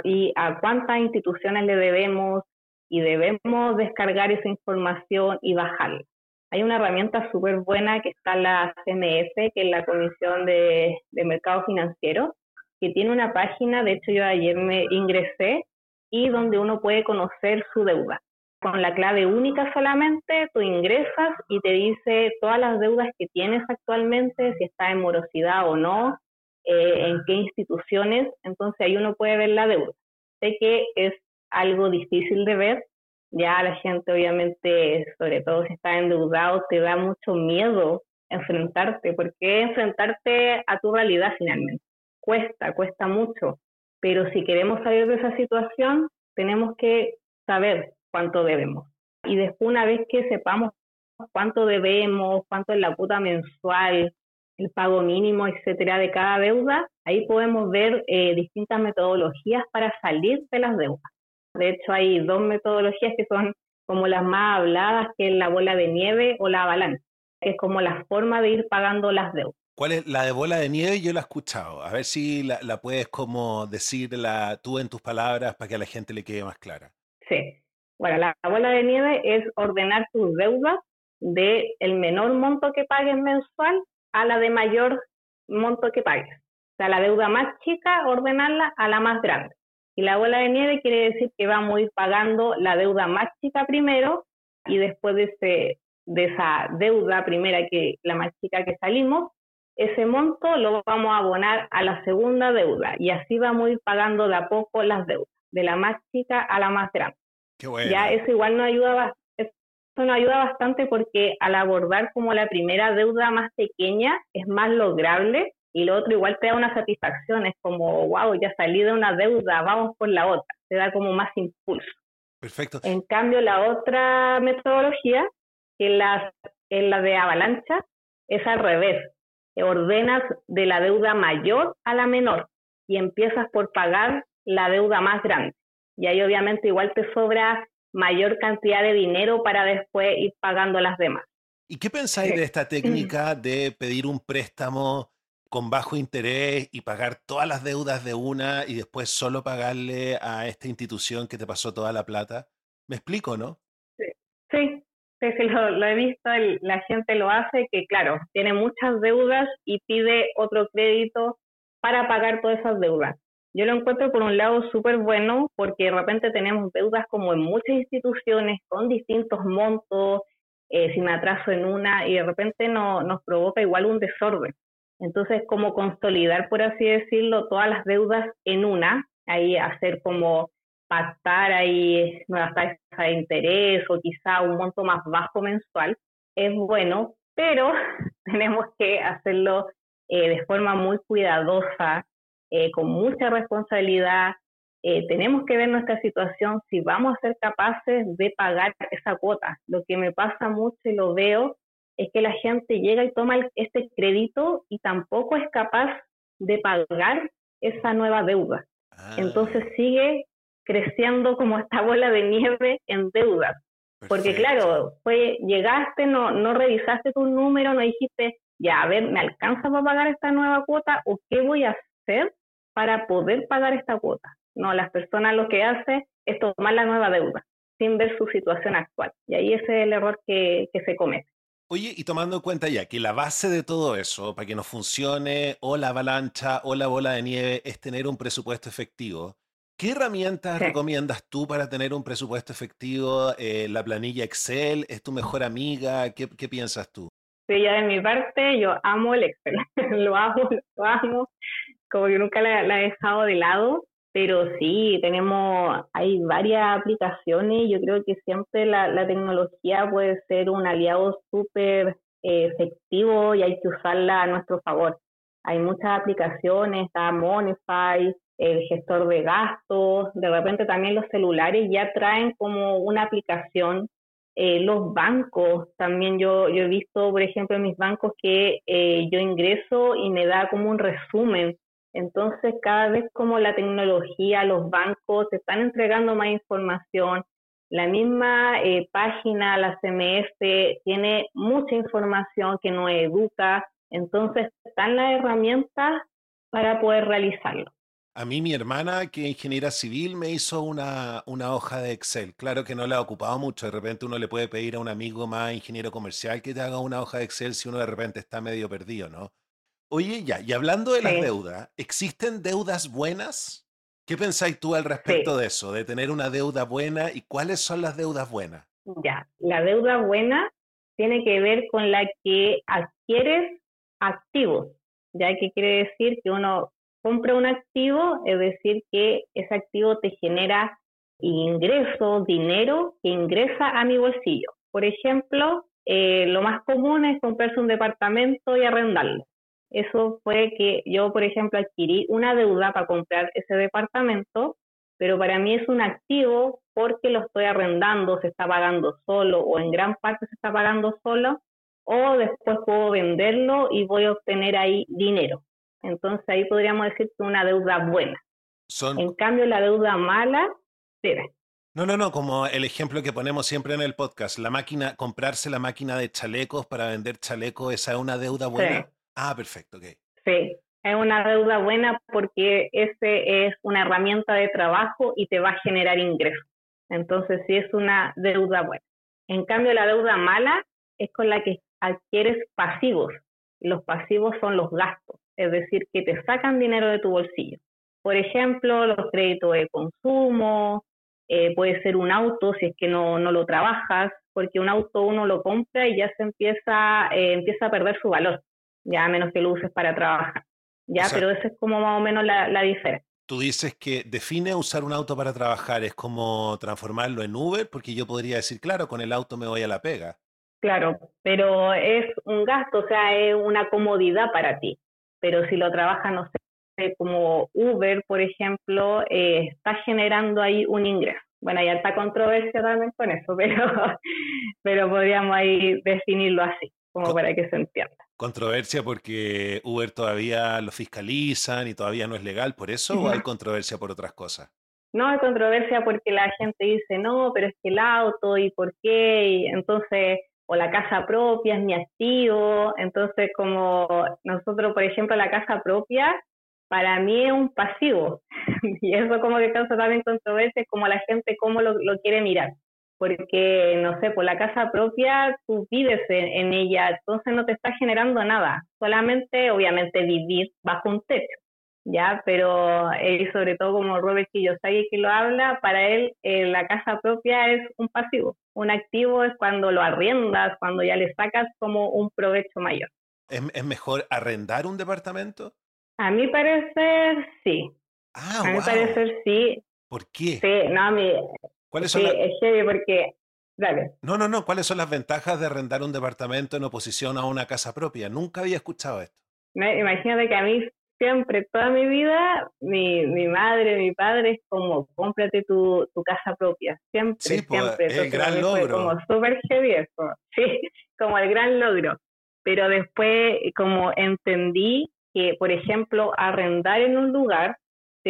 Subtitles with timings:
[0.03, 2.43] y a cuántas instituciones le debemos
[2.89, 6.03] y debemos descargar esa información y bajarla.
[6.51, 11.63] Hay una herramienta súper buena que está la CMF, que es la Comisión de, Mercado
[11.65, 12.35] Financiero,
[12.79, 15.63] que tiene una página, de hecho yo ayer me ingresé,
[16.11, 18.19] y donde uno puede conocer su deuda.
[18.61, 23.63] Con la clave única solamente, tú ingresas y te dice todas las deudas que tienes
[23.69, 26.17] actualmente, si está en morosidad o no,
[26.65, 29.93] eh, en qué instituciones, entonces ahí uno puede ver la deuda.
[30.41, 31.13] Sé que es
[31.51, 32.85] algo difícil de ver.
[33.31, 39.61] Ya la gente obviamente, sobre todo si está endeudado, te da mucho miedo enfrentarte, porque
[39.61, 41.83] enfrentarte a tu realidad finalmente.
[42.19, 43.59] Cuesta, cuesta mucho,
[43.99, 48.87] pero si queremos salir de esa situación, tenemos que saber cuánto debemos.
[49.23, 50.71] Y después, una vez que sepamos
[51.31, 54.13] cuánto debemos, cuánto es la cuota mensual,
[54.57, 60.43] el pago mínimo, etcétera, de cada deuda, ahí podemos ver eh, distintas metodologías para salir
[60.51, 61.11] de las deudas.
[61.53, 63.53] De hecho, hay dos metodologías que son
[63.85, 67.03] como las más habladas, que es la bola de nieve o la avalancha,
[67.41, 69.55] que es como la forma de ir pagando las deudas.
[69.75, 71.01] ¿Cuál es la de bola de nieve?
[71.01, 71.81] Yo la he escuchado.
[71.81, 75.79] A ver si la, la puedes como decirla tú en tus palabras para que a
[75.79, 76.91] la gente le quede más clara.
[77.27, 77.63] Sí.
[77.97, 80.77] Bueno, la bola de nieve es ordenar tus deudas
[81.19, 83.81] de el menor monto que pagues mensual
[84.13, 85.03] a la de mayor
[85.47, 86.37] monto que pagues.
[86.37, 89.55] O sea, la deuda más chica, ordenarla a la más grande.
[89.99, 93.27] Y la bola de nieve quiere decir que vamos a ir pagando la deuda más
[93.41, 94.25] chica primero
[94.65, 99.33] y después de, ese, de esa deuda primera, que la más chica que salimos,
[99.75, 103.79] ese monto lo vamos a abonar a la segunda deuda y así vamos a ir
[103.83, 107.17] pagando de a poco las deudas, de la más chica a la más grande.
[107.89, 109.51] Ya eso igual nos ayuda, eso
[109.97, 115.55] nos ayuda bastante porque al abordar como la primera deuda más pequeña es más lograble
[115.73, 119.15] y lo otro igual te da una satisfacción, es como, wow, ya salí de una
[119.15, 121.89] deuda, vamos por la otra, te da como más impulso.
[122.39, 122.79] Perfecto.
[122.83, 125.27] En cambio, la otra metodología,
[125.77, 126.33] que la,
[126.69, 127.85] en la de avalancha,
[128.27, 129.11] es al revés.
[129.55, 132.47] Ordenas de la deuda mayor a la menor
[132.87, 135.53] y empiezas por pagar la deuda más grande
[135.99, 140.97] y ahí obviamente igual te sobra mayor cantidad de dinero para después ir pagando las
[140.97, 141.25] demás.
[141.67, 145.11] ¿Y qué pensáis de esta técnica de pedir un préstamo
[145.49, 150.47] con bajo interés y pagar todas las deudas de una y después solo pagarle a
[150.47, 152.47] esta institución que te pasó toda la plata?
[152.87, 153.59] ¿Me explico, no?
[153.97, 154.05] Sí,
[155.19, 156.29] sí, sí, lo, he visto,
[156.61, 161.37] la gente lo hace, que claro, tiene muchas deudas y pide otro crédito
[161.81, 163.15] para pagar todas esas deudas.
[163.53, 167.39] Yo lo encuentro por un lado súper bueno porque de repente tenemos deudas como en
[167.39, 170.21] muchas instituciones con distintos montos,
[170.69, 174.53] eh, sin atraso en una y de repente no, nos provoca igual un desorden.
[174.99, 180.51] Entonces, como consolidar, por así decirlo, todas las deudas en una, ahí hacer como
[180.87, 185.95] pactar ahí nuevas tasas de interés o quizá un monto más bajo mensual,
[186.35, 187.71] es bueno, pero
[188.25, 189.67] tenemos que hacerlo
[190.09, 192.05] eh, de forma muy cuidadosa,
[192.49, 194.33] eh, con mucha responsabilidad.
[194.81, 199.59] Eh, tenemos que ver nuestra situación si vamos a ser capaces de pagar esa cuota.
[199.67, 201.57] Lo que me pasa mucho y lo veo
[201.99, 206.01] es que la gente llega y toma este crédito y tampoco es capaz
[206.39, 207.29] de pagar
[207.61, 208.65] esa nueva deuda.
[208.91, 209.15] Ah.
[209.17, 210.25] Entonces sigue
[210.63, 213.61] creciendo como esta bola de nieve en deudas.
[214.07, 219.19] Porque claro, fue, llegaste, no, no revisaste tu número, no dijiste, ya, a ver, ¿me
[219.19, 222.33] alcanza para pagar esta nueva cuota o qué voy a hacer
[222.73, 224.33] para poder pagar esta cuota.
[224.55, 227.45] No, las personas lo que hacen es tomar la nueva deuda
[227.77, 229.11] sin ver su situación actual.
[229.27, 231.29] Y ahí ese es el error que, que se comete.
[231.71, 234.63] Oye, y tomando en cuenta ya que la base de todo eso, para que no
[234.63, 239.37] funcione o la avalancha o la bola de nieve, es tener un presupuesto efectivo,
[239.77, 243.33] ¿qué herramientas recomiendas tú para tener un presupuesto efectivo?
[243.37, 246.09] Eh, ¿La planilla Excel es tu mejor amiga?
[246.15, 247.07] ¿Qué, qué piensas tú?
[247.47, 249.55] Sí, ya de mi parte, yo amo el Excel.
[249.91, 251.29] lo amo, lo amo
[251.89, 257.71] como que nunca la, he dejado de lado, pero sí, tenemos, hay varias aplicaciones y
[257.71, 263.59] yo creo que siempre la, tecnología puede ser un aliado súper eh, efectivo y hay
[263.61, 264.99] que usarla a nuestro favor.
[265.43, 271.91] Hay muchas aplicaciones, está Monify, el gestor de gastos, de repente también los celulares ya
[271.93, 273.87] traen como una aplicación.
[274.35, 279.09] Eh, los bancos, también yo, yo he visto, por ejemplo, en mis bancos que eh,
[279.11, 281.57] yo ingreso y me da como un resumen
[281.93, 287.23] entonces, cada vez como la tecnología, los bancos están entregando más información,
[287.69, 295.19] la misma eh, página, la CMF, tiene mucha información que nos educa, entonces están las
[295.19, 296.01] herramientas
[296.49, 297.71] para poder realizarlo.
[298.15, 302.35] A mí mi hermana, que es ingeniera civil, me hizo una, una hoja de Excel.
[302.35, 303.67] Claro que no la ha ocupado mucho.
[303.67, 306.79] De repente uno le puede pedir a un amigo más ingeniero comercial que te haga
[306.79, 309.31] una hoja de Excel si uno de repente está medio perdido, ¿no?
[309.91, 313.67] Oye, ya, y hablando de las deudas, ¿existen deudas buenas?
[314.05, 317.81] ¿Qué pensáis tú al respecto de eso, de tener una deuda buena y cuáles son
[317.81, 318.67] las deudas buenas?
[319.03, 320.51] Ya, la deuda buena
[320.95, 323.61] tiene que ver con la que adquieres
[323.99, 324.67] activos,
[325.13, 330.11] ya que quiere decir que uno compra un activo, es decir, que ese activo te
[330.21, 330.79] genera
[331.19, 334.51] ingreso, dinero que ingresa a mi bolsillo.
[334.71, 339.25] Por ejemplo, eh, lo más común es comprarse un departamento y arrendarlo.
[339.69, 344.57] Eso fue que yo, por ejemplo, adquirí una deuda para comprar ese departamento,
[344.97, 349.59] pero para mí es un activo porque lo estoy arrendando, se está pagando solo o
[349.59, 351.41] en gran parte se está pagando solo,
[351.83, 355.43] o después puedo venderlo y voy a obtener ahí dinero.
[355.81, 358.21] Entonces ahí podríamos decir que una deuda buena.
[358.97, 360.47] En cambio, la deuda mala,
[361.01, 361.33] debe.
[361.73, 365.49] No, no, no, como el ejemplo que ponemos siempre en el podcast, la máquina, comprarse
[365.49, 368.89] la máquina de chalecos para vender chalecos, ¿esa es una deuda buena?
[369.15, 369.83] Ah, perfecto, ok.
[370.25, 375.49] Sí, es una deuda buena porque ese es una herramienta de trabajo y te va
[375.49, 376.47] a generar ingresos.
[376.89, 378.83] Entonces, sí es una deuda buena.
[379.27, 380.65] En cambio, la deuda mala
[380.97, 383.13] es con la que adquieres pasivos.
[383.59, 387.57] Los pasivos son los gastos, es decir, que te sacan dinero de tu bolsillo.
[388.01, 390.85] Por ejemplo, los créditos de consumo,
[391.27, 395.01] eh, puede ser un auto si es que no, no, lo trabajas, porque un auto
[395.01, 398.41] uno lo compra y ya se empieza, eh, empieza a perder su valor,
[398.83, 400.43] ya a menos que lo uses para trabajar.
[400.87, 403.05] Ya, pero esa es como más o menos la, la diferencia.
[403.27, 407.93] Tú dices que define usar un auto para trabajar, es como transformarlo en Uber, porque
[407.93, 410.17] yo podría decir, claro, con el auto me voy a la pega.
[410.61, 414.79] Claro, pero es un gasto, o sea, es una comodidad para ti.
[415.21, 420.85] Pero si lo trabajas, no sé, como Uber, por ejemplo, eh, está generando ahí un
[420.85, 421.19] ingreso.
[421.41, 423.99] Bueno, hay alta controversia también con eso, pero,
[424.61, 427.95] pero podríamos ahí definirlo así, como para que se entienda.
[428.19, 433.21] Controversia porque Uber todavía lo fiscalizan y todavía no es legal, ¿por eso o hay
[433.21, 434.51] controversia por otras cosas?
[434.91, 438.73] No hay controversia porque la gente dice, no, pero es que el auto y por
[438.83, 442.73] qué, y entonces o la casa propia es mi activo.
[442.77, 443.87] Entonces, como
[444.25, 446.13] nosotros, por ejemplo, la casa propia,
[446.67, 448.21] para mí es un pasivo.
[448.81, 452.49] y eso como que causa también controversia, como la gente cómo lo, quiere mirar.
[452.99, 457.73] Porque, no sé, por la casa propia tú vives en, ella, entonces no te está
[457.79, 458.63] generando nada.
[458.77, 461.39] Solamente, obviamente, vivir bajo un techo.
[461.85, 462.21] ¿ya?
[462.25, 466.99] Pero él, sobre todo como Robert Kiyosaki que lo habla, para él eh, la casa
[467.01, 468.37] propia es un pasivo.
[468.53, 472.89] Un activo es cuando lo arriendas, cuando ya le sacas como un provecho mayor.
[473.29, 475.53] ¿Es, mejor arrendar un departamento?
[475.97, 477.69] A mi parecer, sí.
[478.13, 479.63] Ah, a mi parecer, sí.
[479.87, 480.39] ¿Por qué?
[480.41, 481.13] Sí, no, a mí...
[481.69, 483.15] ¿Cuáles son sí, es heavy porque...
[483.57, 483.91] Dale.
[484.01, 484.45] No, no, no.
[484.45, 488.07] ¿Cuáles son las ventajas de arrendar un departamento en oposición a una casa propia?
[488.07, 489.17] Nunca había escuchado esto.
[489.53, 494.87] Imagínate que a mí siempre, toda mi vida, mi, mi madre, mi padre es como,
[494.95, 496.79] cómprate tu, tu casa propia.
[496.91, 497.97] Siempre, sí, pues, siempre.
[497.97, 498.77] el gran logro.
[498.77, 499.75] como súper heavy
[500.35, 500.61] sí,
[500.97, 501.97] como el gran logro.
[502.43, 507.57] Pero después, como entendí que, por ejemplo, arrendar en un lugar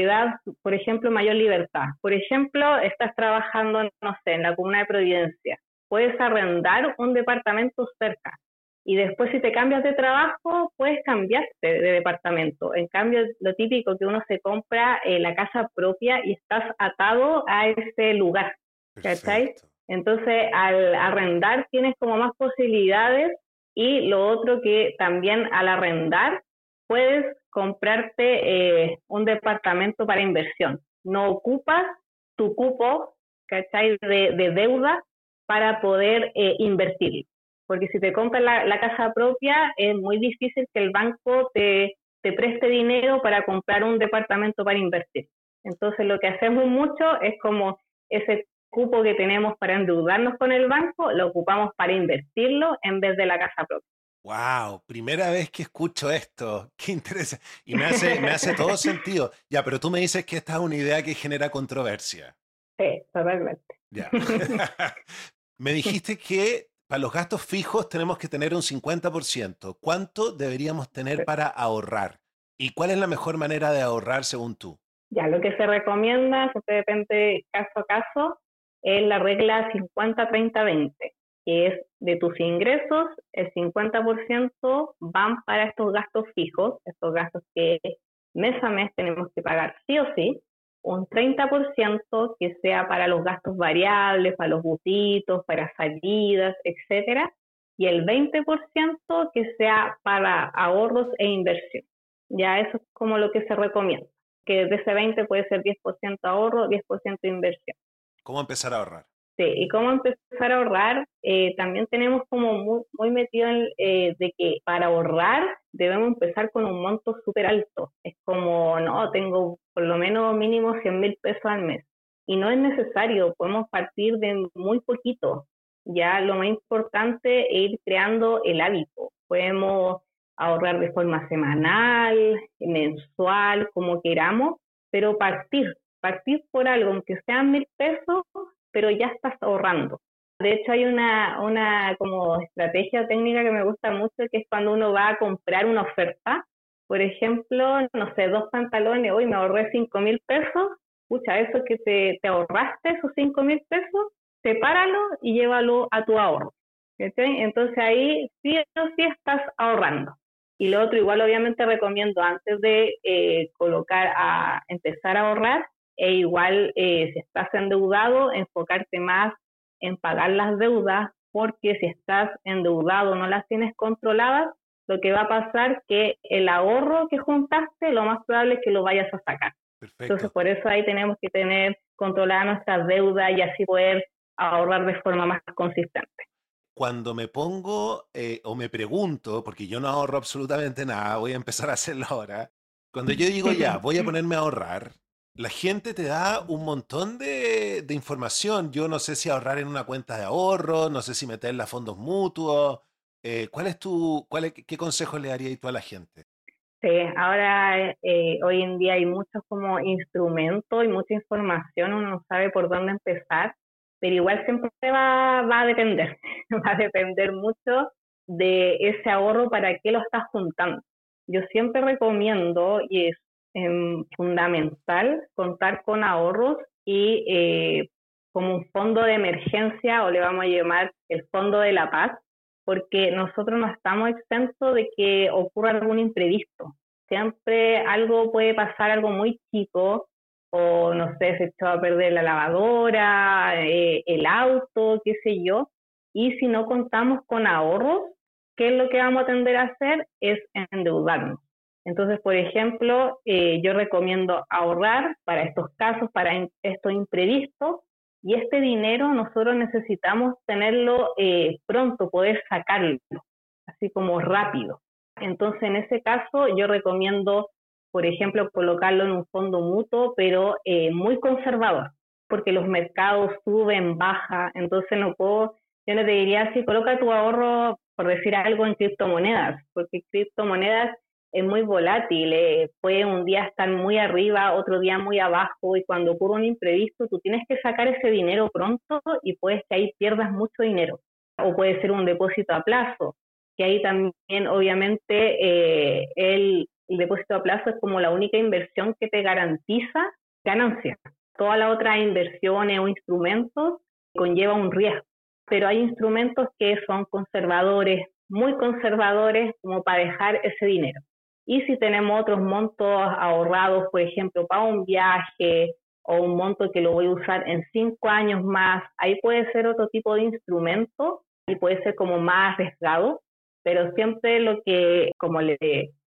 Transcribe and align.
da, 0.06 0.42
por 0.62 0.74
ejemplo, 0.74 1.12
mayor 1.12 1.36
libertad. 1.36 1.86
Por 2.02 2.14
ejemplo, 2.14 2.78
estás 2.78 3.16
trabajando, 3.16 3.84
no 4.02 4.18
sé, 4.24 4.34
en 4.34 4.44
la 4.44 4.56
comuna 4.56 4.80
de 4.80 4.86
Providencia. 4.86 5.58
Puedes 5.88 6.20
arrendar 6.20 6.96
un 6.98 7.14
departamento 7.14 7.88
cerca 7.98 8.38
y 8.86 8.96
después 8.96 9.30
si 9.32 9.40
te 9.40 9.52
cambias 9.52 9.84
de 9.84 9.94
trabajo, 9.94 10.74
puedes 10.76 11.04
cambiarte 11.04 11.48
de 11.62 11.92
departamento. 11.92 12.74
En 12.74 12.88
cambio, 12.88 13.22
lo 13.40 13.54
típico 13.54 13.98
que 13.98 14.06
uno 14.06 14.20
se 14.28 14.40
compra 14.40 15.00
eh, 15.04 15.20
la 15.20 15.36
casa 15.36 15.70
propia 15.76 16.26
y 16.26 16.34
estás 16.34 16.64
atado 16.80 17.44
a 17.48 17.68
ese 17.68 18.16
lugar. 18.16 18.56
¿Cachai? 18.96 19.54
Entonces, 19.88 20.50
al 20.54 20.96
arrendar 20.96 21.68
tienes 21.70 21.94
como 22.00 22.18
más 22.18 22.32
posibilidades 22.38 23.38
y 23.76 24.08
lo 24.08 24.28
otro 24.28 24.62
que 24.62 24.96
también 24.98 25.48
al 25.52 25.68
arrendar 25.68 26.42
puedes 26.88 27.38
comprarte 27.50 28.84
eh, 28.84 29.00
un 29.08 29.26
departamento 29.26 30.06
para 30.06 30.22
inversión. 30.22 30.80
No 31.04 31.30
ocupas 31.30 31.86
tu 32.36 32.56
cupo. 32.56 33.16
De, 33.52 33.98
de 34.38 34.52
deuda 34.52 35.04
para 35.48 35.82
poder 35.82 36.32
eh, 36.36 36.56
invertir 36.60 37.26
porque 37.70 37.88
si 37.90 38.00
te 38.00 38.14
compras 38.14 38.42
la, 38.42 38.80
casa 38.80 39.14
propia 39.14 39.72
es 39.78 39.96
muy 39.96 40.18
difícil 40.18 40.68
que 40.74 40.80
el 40.80 40.90
banco 40.90 41.52
te, 41.54 41.98
te 42.24 42.34
preste 42.34 42.68
dinero 42.68 43.22
para 43.22 43.46
comprar 43.46 43.84
un 43.84 44.00
departamento 44.00 44.66
para 44.66 44.80
invertir. 44.80 45.28
Entonces 45.64 46.08
lo 46.08 46.18
que 46.18 46.30
hacemos 46.30 46.66
mucho 46.66 47.22
es 47.22 47.40
como 47.40 47.78
ese 48.10 48.48
cupo 48.72 49.04
que 49.04 49.14
tenemos 49.14 49.56
para 49.60 49.76
endeudarnos 49.76 50.36
con 50.40 50.52
el 50.52 50.68
banco, 50.68 51.12
lo 51.12 51.28
ocupamos 51.28 51.70
para 51.76 51.94
invertirlo 51.94 52.76
en 52.82 53.02
vez 53.02 53.16
de 53.18 53.28
la 53.28 53.38
casa 53.38 53.64
propia. 53.68 53.88
Wow, 54.24 54.84
primera 54.86 55.30
vez 55.32 55.50
que 55.50 55.64
escucho 55.64 56.12
esto. 56.12 56.72
Qué 56.76 56.92
interesante. 56.92 57.46
Y 57.66 57.76
me 57.76 57.86
hace, 57.86 58.20
me 58.20 58.30
hace 58.30 58.54
todo 58.54 58.76
sentido. 58.78 59.32
Ya, 59.50 59.64
pero 59.64 59.80
tú 59.80 59.90
me 59.90 60.00
dices 60.00 60.26
que 60.26 60.38
esta 60.38 60.54
es 60.54 60.60
una 60.60 60.76
idea 60.76 61.02
que 61.02 61.14
genera 61.14 61.50
controversia. 61.50 62.36
Sí, 62.78 63.02
totalmente. 63.14 63.76
Ya. 63.92 64.10
me 65.58 65.74
dijiste 65.74 66.18
que 66.18 66.68
para 66.88 67.02
los 67.02 67.14
gastos 67.14 67.46
fijos 67.46 67.88
tenemos 67.88 68.18
que 68.18 68.28
tener 68.28 68.54
un 68.54 68.62
50%. 68.62 69.78
¿Cuánto 69.80 70.32
deberíamos 70.32 70.92
tener 70.92 71.24
para 71.24 71.48
ahorrar? 71.48 72.20
¿Y 72.58 72.74
cuál 72.74 72.92
es 72.92 72.98
la 72.98 73.08
mejor 73.08 73.38
manera 73.38 73.72
de 73.72 73.82
ahorrar 73.82 74.26
según 74.26 74.56
tú? 74.56 74.80
Ya, 75.12 75.28
lo 75.28 75.40
que 75.40 75.56
se 75.56 75.66
recomienda, 75.66 76.46
eso 76.46 76.64
depende 76.68 77.46
caso 77.52 77.80
a 77.80 77.86
caso, 77.86 78.40
es 78.82 79.02
la 79.04 79.20
regla 79.20 79.72
50-30-20, 79.72 80.94
que 81.50 81.66
es 81.66 81.86
de 82.00 82.16
tus 82.18 82.40
ingresos, 82.40 83.08
el 83.34 83.52
50% 83.54 84.96
van 85.00 85.42
para 85.46 85.64
estos 85.64 85.92
gastos 85.92 86.26
fijos, 86.36 86.80
estos 86.86 87.12
gastos 87.12 87.42
que 87.56 87.80
mes 88.36 88.64
a 88.64 88.70
mes 88.70 88.92
tenemos 88.96 89.30
que 89.34 89.42
pagar 89.42 89.76
sí 89.88 89.98
o 89.98 90.06
sí, 90.14 90.40
un 90.84 91.08
30% 91.08 92.36
que 92.40 92.54
sea 92.62 92.88
para 92.88 93.08
los 93.08 93.24
gastos 93.24 93.58
variables, 93.58 94.36
para 94.36 94.52
los 94.52 94.62
gustitos, 94.62 95.44
para 95.46 95.74
salidas, 95.76 96.56
etcétera, 96.64 97.34
y 97.78 97.88
el 97.88 98.06
20% 98.06 99.32
que 99.34 99.56
sea 99.58 99.98
para 100.04 100.50
ahorros 100.50 101.08
e 101.18 101.26
inversión. 101.26 101.84
Ya 102.30 102.60
eso 102.60 102.78
es 102.78 102.84
como 102.94 103.18
lo 103.18 103.32
que 103.32 103.44
se 103.48 103.56
recomienda, 103.56 104.06
que 104.46 104.66
de 104.66 104.76
ese 104.76 104.94
20 104.94 105.26
puede 105.26 105.48
ser 105.48 105.64
10% 105.64 106.20
ahorro, 106.22 106.68
10% 106.68 107.18
inversión. 107.24 107.76
¿Cómo 108.22 108.40
empezar 108.40 108.72
a 108.76 108.78
ahorrar? 108.78 109.06
Sí, 109.40 109.46
y 109.56 109.70
cómo 109.70 109.90
empezar 109.92 110.52
a 110.52 110.58
ahorrar, 110.58 111.08
eh, 111.22 111.56
también 111.56 111.88
tenemos 111.88 112.24
como 112.28 112.56
muy, 112.92 113.12
metido 113.12 113.48
en, 113.48 113.70
eh, 113.78 114.14
de 114.20 114.34
que 114.38 114.58
para 114.66 114.88
ahorrar 114.88 115.48
debemos 115.72 116.10
empezar 116.10 116.52
con 116.52 116.66
un 116.66 116.82
monto 116.82 117.16
súper 117.24 117.46
alto. 117.46 117.94
Es 118.04 118.16
como, 118.26 118.78
no, 118.82 119.10
tengo 119.12 119.60
por 119.74 119.86
lo 119.86 119.98
menos 119.98 120.36
mínimo 120.36 120.74
100 120.82 121.00
mil 121.00 121.18
pesos 121.22 121.46
al 121.46 121.62
mes. 121.62 121.86
y 122.28 122.36
no 122.36 122.50
es 122.52 122.58
necesario, 122.60 123.34
podemos 123.38 123.70
partir 123.70 124.18
de 124.20 124.46
muy 124.56 124.82
poquito. 124.82 125.48
Ya 125.86 126.20
lo 126.22 126.36
más 126.36 126.48
importante 126.48 127.44
es 127.50 127.72
ir 127.72 127.80
creando 127.86 128.42
el 128.44 128.62
hábito. 128.62 129.12
Podemos 129.28 130.02
ahorrar 130.38 130.80
de 130.80 130.92
forma 130.92 131.28
semanal, 131.30 132.42
mensual, 132.60 133.70
como 133.74 134.02
queramos, 134.02 134.58
pero 134.92 135.18
partir, 135.18 135.74
partir 136.02 136.44
por 136.52 136.68
algo, 136.68 136.92
aunque 136.92 137.20
sean 137.26 137.52
mil 137.52 137.68
pesos, 137.78 138.24
pero 138.72 138.90
ya 138.92 139.08
estás 139.08 139.36
ahorrando. 139.42 140.02
De 140.40 140.54
hecho, 140.54 140.72
hay 140.72 140.86
una, 140.86 141.42
una 141.42 141.96
como 141.98 142.40
estrategia 142.42 143.08
técnica 143.08 143.44
que 143.44 143.52
me 143.52 143.64
gusta 143.64 143.92
mucho, 143.92 144.14
que 144.32 144.38
es 144.40 144.48
cuando 144.50 144.74
uno 144.74 144.94
va 144.94 145.10
a 145.10 145.18
comprar 145.18 145.66
una 145.66 145.82
oferta. 145.82 146.46
Por 146.88 147.02
ejemplo, 147.02 147.82
no 147.94 148.16
sé, 148.16 148.30
dos 148.30 148.50
pantalones, 148.52 149.12
hoy 149.12 149.26
me 149.26 149.36
ahorré 149.36 149.70
cinco 149.72 150.00
mil 150.00 150.22
pesos. 150.26 150.78
Pucha, 151.08 151.40
eso 151.40 151.64
que 151.66 151.78
te, 151.78 152.20
te 152.22 152.28
ahorraste, 152.28 152.90
esos 152.90 153.12
cinco 153.16 153.44
mil 153.44 153.62
pesos, 153.68 154.14
sepáralo 154.44 155.00
y 155.22 155.34
llévalo 155.34 155.88
a 155.92 156.06
tu 156.06 156.18
ahorro. 156.18 156.54
Entonces 157.00 157.78
ahí 157.78 158.30
sí 158.42 158.58
o 158.58 158.88
sí 158.96 159.04
estás 159.04 159.42
ahorrando. 159.58 160.16
Y 160.58 160.70
lo 160.70 160.82
otro, 160.82 160.98
igual 160.98 161.22
obviamente 161.22 161.66
recomiendo 161.66 162.22
antes 162.22 162.60
de 162.60 162.96
eh, 163.04 163.50
colocar 163.58 164.12
a 164.16 164.62
empezar 164.68 165.16
a 165.16 165.30
ahorrar, 165.30 165.66
e 166.00 166.14
igual 166.14 166.72
eh, 166.76 167.12
si 167.14 167.20
estás 167.20 167.54
endeudado, 167.54 168.32
enfocarte 168.32 169.00
más 169.00 169.34
en 169.82 169.98
pagar 169.98 170.30
las 170.30 170.58
deudas, 170.58 171.12
porque 171.32 171.78
si 171.80 171.88
estás 171.88 172.32
endeudado 172.46 173.16
no 173.16 173.28
las 173.28 173.46
tienes 173.48 173.76
controladas, 173.76 174.50
lo 174.88 175.02
que 175.02 175.12
va 175.12 175.22
a 175.22 175.28
pasar 175.28 175.84
que 175.88 176.16
el 176.24 176.48
ahorro 176.48 177.10
que 177.10 177.18
juntaste, 177.18 177.92
lo 177.92 178.06
más 178.06 178.26
probable 178.26 178.56
es 178.56 178.62
que 178.64 178.72
lo 178.72 178.82
vayas 178.82 179.14
a 179.14 179.20
sacar. 179.20 179.54
Entonces, 180.00 180.32
por 180.32 180.48
eso 180.48 180.68
ahí 180.68 180.84
tenemos 180.86 181.18
que 181.22 181.30
tener 181.30 181.78
controlada 181.96 182.46
nuestras 182.46 182.88
deudas 182.88 183.32
y 183.32 183.42
así 183.42 183.66
poder 183.66 184.06
ahorrar 184.38 184.86
de 184.86 185.00
forma 185.02 185.26
más 185.26 185.42
consistente. 185.54 186.24
Cuando 186.74 187.14
me 187.14 187.28
pongo 187.28 188.08
eh, 188.14 188.40
o 188.46 188.56
me 188.56 188.70
pregunto, 188.70 189.44
porque 189.44 189.68
yo 189.68 189.82
no 189.82 189.90
ahorro 189.90 190.18
absolutamente 190.18 190.86
nada, 190.86 191.18
voy 191.18 191.34
a 191.34 191.36
empezar 191.36 191.70
a 191.70 191.74
hacerlo 191.74 192.06
ahora, 192.10 192.50
cuando 192.92 193.12
yo 193.12 193.26
digo 193.28 193.52
ya, 193.52 193.78
voy 193.78 193.98
a 193.98 194.04
ponerme 194.04 194.36
a 194.36 194.40
ahorrar, 194.40 194.94
la 195.36 195.50
gente 195.50 195.94
te 195.94 196.04
da 196.04 196.42
un 196.48 196.66
montón 196.66 197.18
de, 197.18 197.86
información. 197.90 198.72
Yo 198.72 198.88
no 198.88 199.00
sé 199.00 199.16
si 199.16 199.30
ahorrar 199.30 199.60
en 199.60 199.68
una 199.68 199.86
cuenta 199.86 200.18
de 200.18 200.26
ahorro, 200.26 200.90
no 200.90 201.02
sé 201.02 201.14
si 201.14 201.28
meterla 201.28 201.64
a 201.64 201.68
fondos 201.68 201.98
mutuos. 201.98 202.82
Eh, 203.24 203.48
¿Cuál 203.52 203.68
es 203.68 203.80
tu, 203.80 204.26
cuál 204.30 204.54
qué 204.54 204.78
consejo 204.78 205.18
le 205.20 205.30
darías 205.30 205.60
tú 205.60 205.68
a 205.68 205.72
la 205.72 205.82
gente? 205.82 206.26
Sí, 206.82 206.90
ahora 207.18 207.92
eh, 208.02 208.40
hoy 208.44 208.62
en 208.62 208.78
día 208.78 208.94
hay 208.94 209.06
muchos 209.06 209.44
como 209.50 209.80
instrumentos 209.80 210.86
y 210.86 210.88
mucha 210.88 211.14
información, 211.14 211.94
uno 211.94 212.10
no 212.10 212.26
sabe 212.30 212.50
por 212.52 212.70
dónde 212.70 212.94
empezar 212.94 213.54
pero 214.00 214.16
igual 214.16 214.44
siempre 214.46 214.72
va, 214.84 215.42
va 215.44 215.62
a 215.62 215.66
depender, 215.66 216.18
va 216.66 216.72
a 216.72 216.78
depender 216.78 217.32
mucho 217.32 217.92
de 218.28 218.76
ese 218.76 219.10
ahorro 219.10 219.50
para 219.50 219.78
qué 219.80 219.92
lo 219.92 220.00
estás 220.00 220.28
juntando. 220.32 220.82
Yo 221.28 221.42
siempre 221.52 221.82
recomiendo, 221.82 222.82
y 222.90 223.12
em, 223.54 224.06
fundamental, 224.16 225.28
contar 225.36 225.84
con 225.84 226.04
ahorros 226.04 226.58
y 226.86 227.26
eh, 227.28 227.90
como 228.32 228.56
un 228.56 228.66
fondo 228.72 229.02
de 229.04 229.14
emergencia, 229.14 230.04
o 230.06 230.12
le 230.12 230.20
vamos 230.20 230.46
a 230.46 230.48
llamar 230.48 230.94
el 231.10 231.28
fondo 231.32 231.60
de 231.60 231.74
la 231.74 231.90
paz, 231.90 232.12
porque 232.66 233.12
nosotros 233.12 233.60
no 233.60 233.68
estamos 233.72 234.10
exentos 234.10 234.76
de 234.76 234.90
que 234.96 235.30
ocurra 235.32 235.72
algún 235.72 236.00
imprevisto. 236.00 236.76
Siempre 237.08 237.78
algo 237.80 238.32
puede 238.32 238.54
pasar, 238.54 238.92
algo 238.92 239.10
muy 239.10 239.40
chico, 239.52 240.08
o 240.52 240.94
no 240.94 241.18
sé, 241.18 241.38
se 241.38 241.44
echó 241.46 241.68
a 241.68 241.82
perder 241.82 242.14
la 242.14 242.24
lavadora, 242.24 243.66
eh, 243.66 244.04
el 244.06 244.26
auto, 244.26 245.02
qué 245.04 245.16
sé 245.24 245.44
yo. 245.44 245.70
Y 246.14 246.34
si 246.38 246.48
no 246.48 246.66
contamos 246.66 247.26
con 247.26 247.48
ahorros, 247.48 248.02
¿qué 248.56 248.70
es 248.70 248.74
lo 248.74 248.90
que 248.90 248.98
vamos 248.98 249.24
a 249.24 249.26
tender 249.26 249.56
a 249.58 249.64
hacer? 249.64 250.08
Es 250.20 250.40
endeudarnos. 250.72 251.40
Entonces, 251.90 252.20
por 252.22 252.36
ejemplo, 252.36 253.20
eh, 253.26 253.62
yo 253.64 253.74
recomiendo 253.74 254.46
ahorrar 254.50 255.16
para 255.26 255.42
estos 255.44 255.70
casos, 255.76 256.10
para 256.12 256.48
estos 256.62 256.92
imprevistos, 256.92 257.82
y 258.22 258.36
este 258.36 258.62
dinero 258.62 259.14
nosotros 259.14 259.56
necesitamos 259.56 260.36
tenerlo 260.46 261.14
eh, 261.18 261.58
pronto, 261.66 262.10
poder 262.10 262.44
sacarlo, 262.48 263.00
así 263.66 263.90
como 263.90 264.20
rápido. 264.20 264.82
Entonces, 265.16 265.64
en 265.64 265.78
ese 265.78 266.02
caso, 266.02 266.48
yo 266.56 266.68
recomiendo 266.68 267.50
por 267.92 268.06
ejemplo, 268.06 268.50
colocarlo 268.52 269.04
en 269.04 269.12
un 269.12 269.26
fondo 269.26 269.62
mutuo, 269.62 270.14
pero 270.16 270.58
eh, 270.64 270.92
muy 270.92 271.20
conservador, 271.20 271.92
porque 272.28 272.52
los 272.52 272.68
mercados 272.68 273.32
suben, 273.44 273.98
baja, 273.98 274.52
entonces 274.54 275.00
no 275.00 275.16
puedo, 275.16 275.56
yo 275.88 275.96
no 275.96 276.04
diría 276.04 276.54
si 276.54 276.64
coloca 276.66 277.00
tu 277.00 277.12
ahorro, 277.12 277.80
por 277.96 278.08
decir 278.08 278.36
algo, 278.36 278.66
en 278.66 278.76
criptomonedas, 278.76 279.62
porque 279.74 280.04
criptomonedas 280.12 280.96
es 281.32 281.44
muy 281.44 281.62
volátil, 281.62 282.34
eh, 282.34 282.72
puede 282.82 283.06
un 283.06 283.26
día 283.26 283.46
estar 283.46 283.70
muy 283.70 283.98
arriba, 283.98 284.54
otro 284.54 284.80
día 284.80 284.98
muy 284.98 285.20
abajo, 285.20 285.78
y 285.78 285.84
cuando 285.84 286.14
ocurre 286.14 286.36
un 286.36 286.46
imprevisto, 286.46 287.08
tú 287.08 287.20
tienes 287.20 287.44
que 287.48 287.58
sacar 287.62 287.88
ese 287.88 288.10
dinero 288.10 288.50
pronto 288.52 289.02
y 289.24 289.36
puedes 289.38 289.62
que 289.70 289.76
ahí 289.76 289.94
pierdas 289.98 290.32
mucho 290.32 290.64
dinero, 290.64 291.00
o 291.38 291.56
puede 291.56 291.80
ser 291.82 291.92
un 291.92 292.06
depósito 292.06 292.54
a 292.54 292.64
plazo, 292.64 293.16
que 293.56 293.64
ahí 293.64 293.82
también 293.82 294.48
obviamente 294.48 296.02
eh, 296.02 296.08
el 296.16 296.68
depósito 296.88 297.36
a 297.36 297.44
plazo 297.44 297.70
es 297.70 297.76
como 297.80 298.00
la 298.00 298.10
única 298.10 298.38
inversión 298.38 298.96
que 299.00 299.08
te 299.08 299.22
garantiza 299.22 300.12
ganancias. 300.44 300.98
Todas 301.38 301.60
las 301.60 301.74
otras 301.74 301.98
inversiones 302.00 302.80
o 302.80 302.88
instrumentos 302.88 303.82
conllevan 304.16 304.62
un 304.62 304.72
riesgo, 304.72 305.06
pero 305.46 305.68
hay 305.68 305.78
instrumentos 305.80 306.48
que 306.58 306.78
son 306.88 307.06
conservadores, 307.06 308.08
muy 308.30 308.56
conservadores, 308.58 309.54
como 309.62 309.84
para 309.84 310.06
dejar 310.06 310.40
ese 310.44 310.66
dinero. 310.66 311.00
Y 311.50 311.62
si 311.62 311.80
tenemos 311.80 312.22
otros 312.22 312.40
montos 312.40 312.88
ahorrados, 312.88 313.88
por 313.92 314.02
ejemplo, 314.02 314.46
para 314.46 314.62
un 314.62 314.86
viaje 314.86 315.74
o 316.04 316.22
un 316.22 316.38
monto 316.38 316.70
que 316.72 316.80
lo 316.80 316.92
voy 316.92 317.08
a 317.08 317.14
usar 317.14 317.50
en 317.50 317.66
cinco 317.74 318.08
años 318.08 318.44
más, 318.44 318.84
ahí 319.00 319.20
puede 319.20 319.52
ser 319.52 319.66
otro 319.66 319.88
tipo 319.88 320.14
de 320.14 320.26
instrumento 320.26 321.24
y 321.48 321.56
puede 321.56 321.82
ser 321.82 321.96
como 321.96 322.20
más 322.20 322.54
arriesgado, 322.54 323.22
pero 323.64 323.92
siempre 323.94 324.40
lo 324.42 324.62
que, 324.62 325.12
como 325.18 325.42
le 325.42 325.58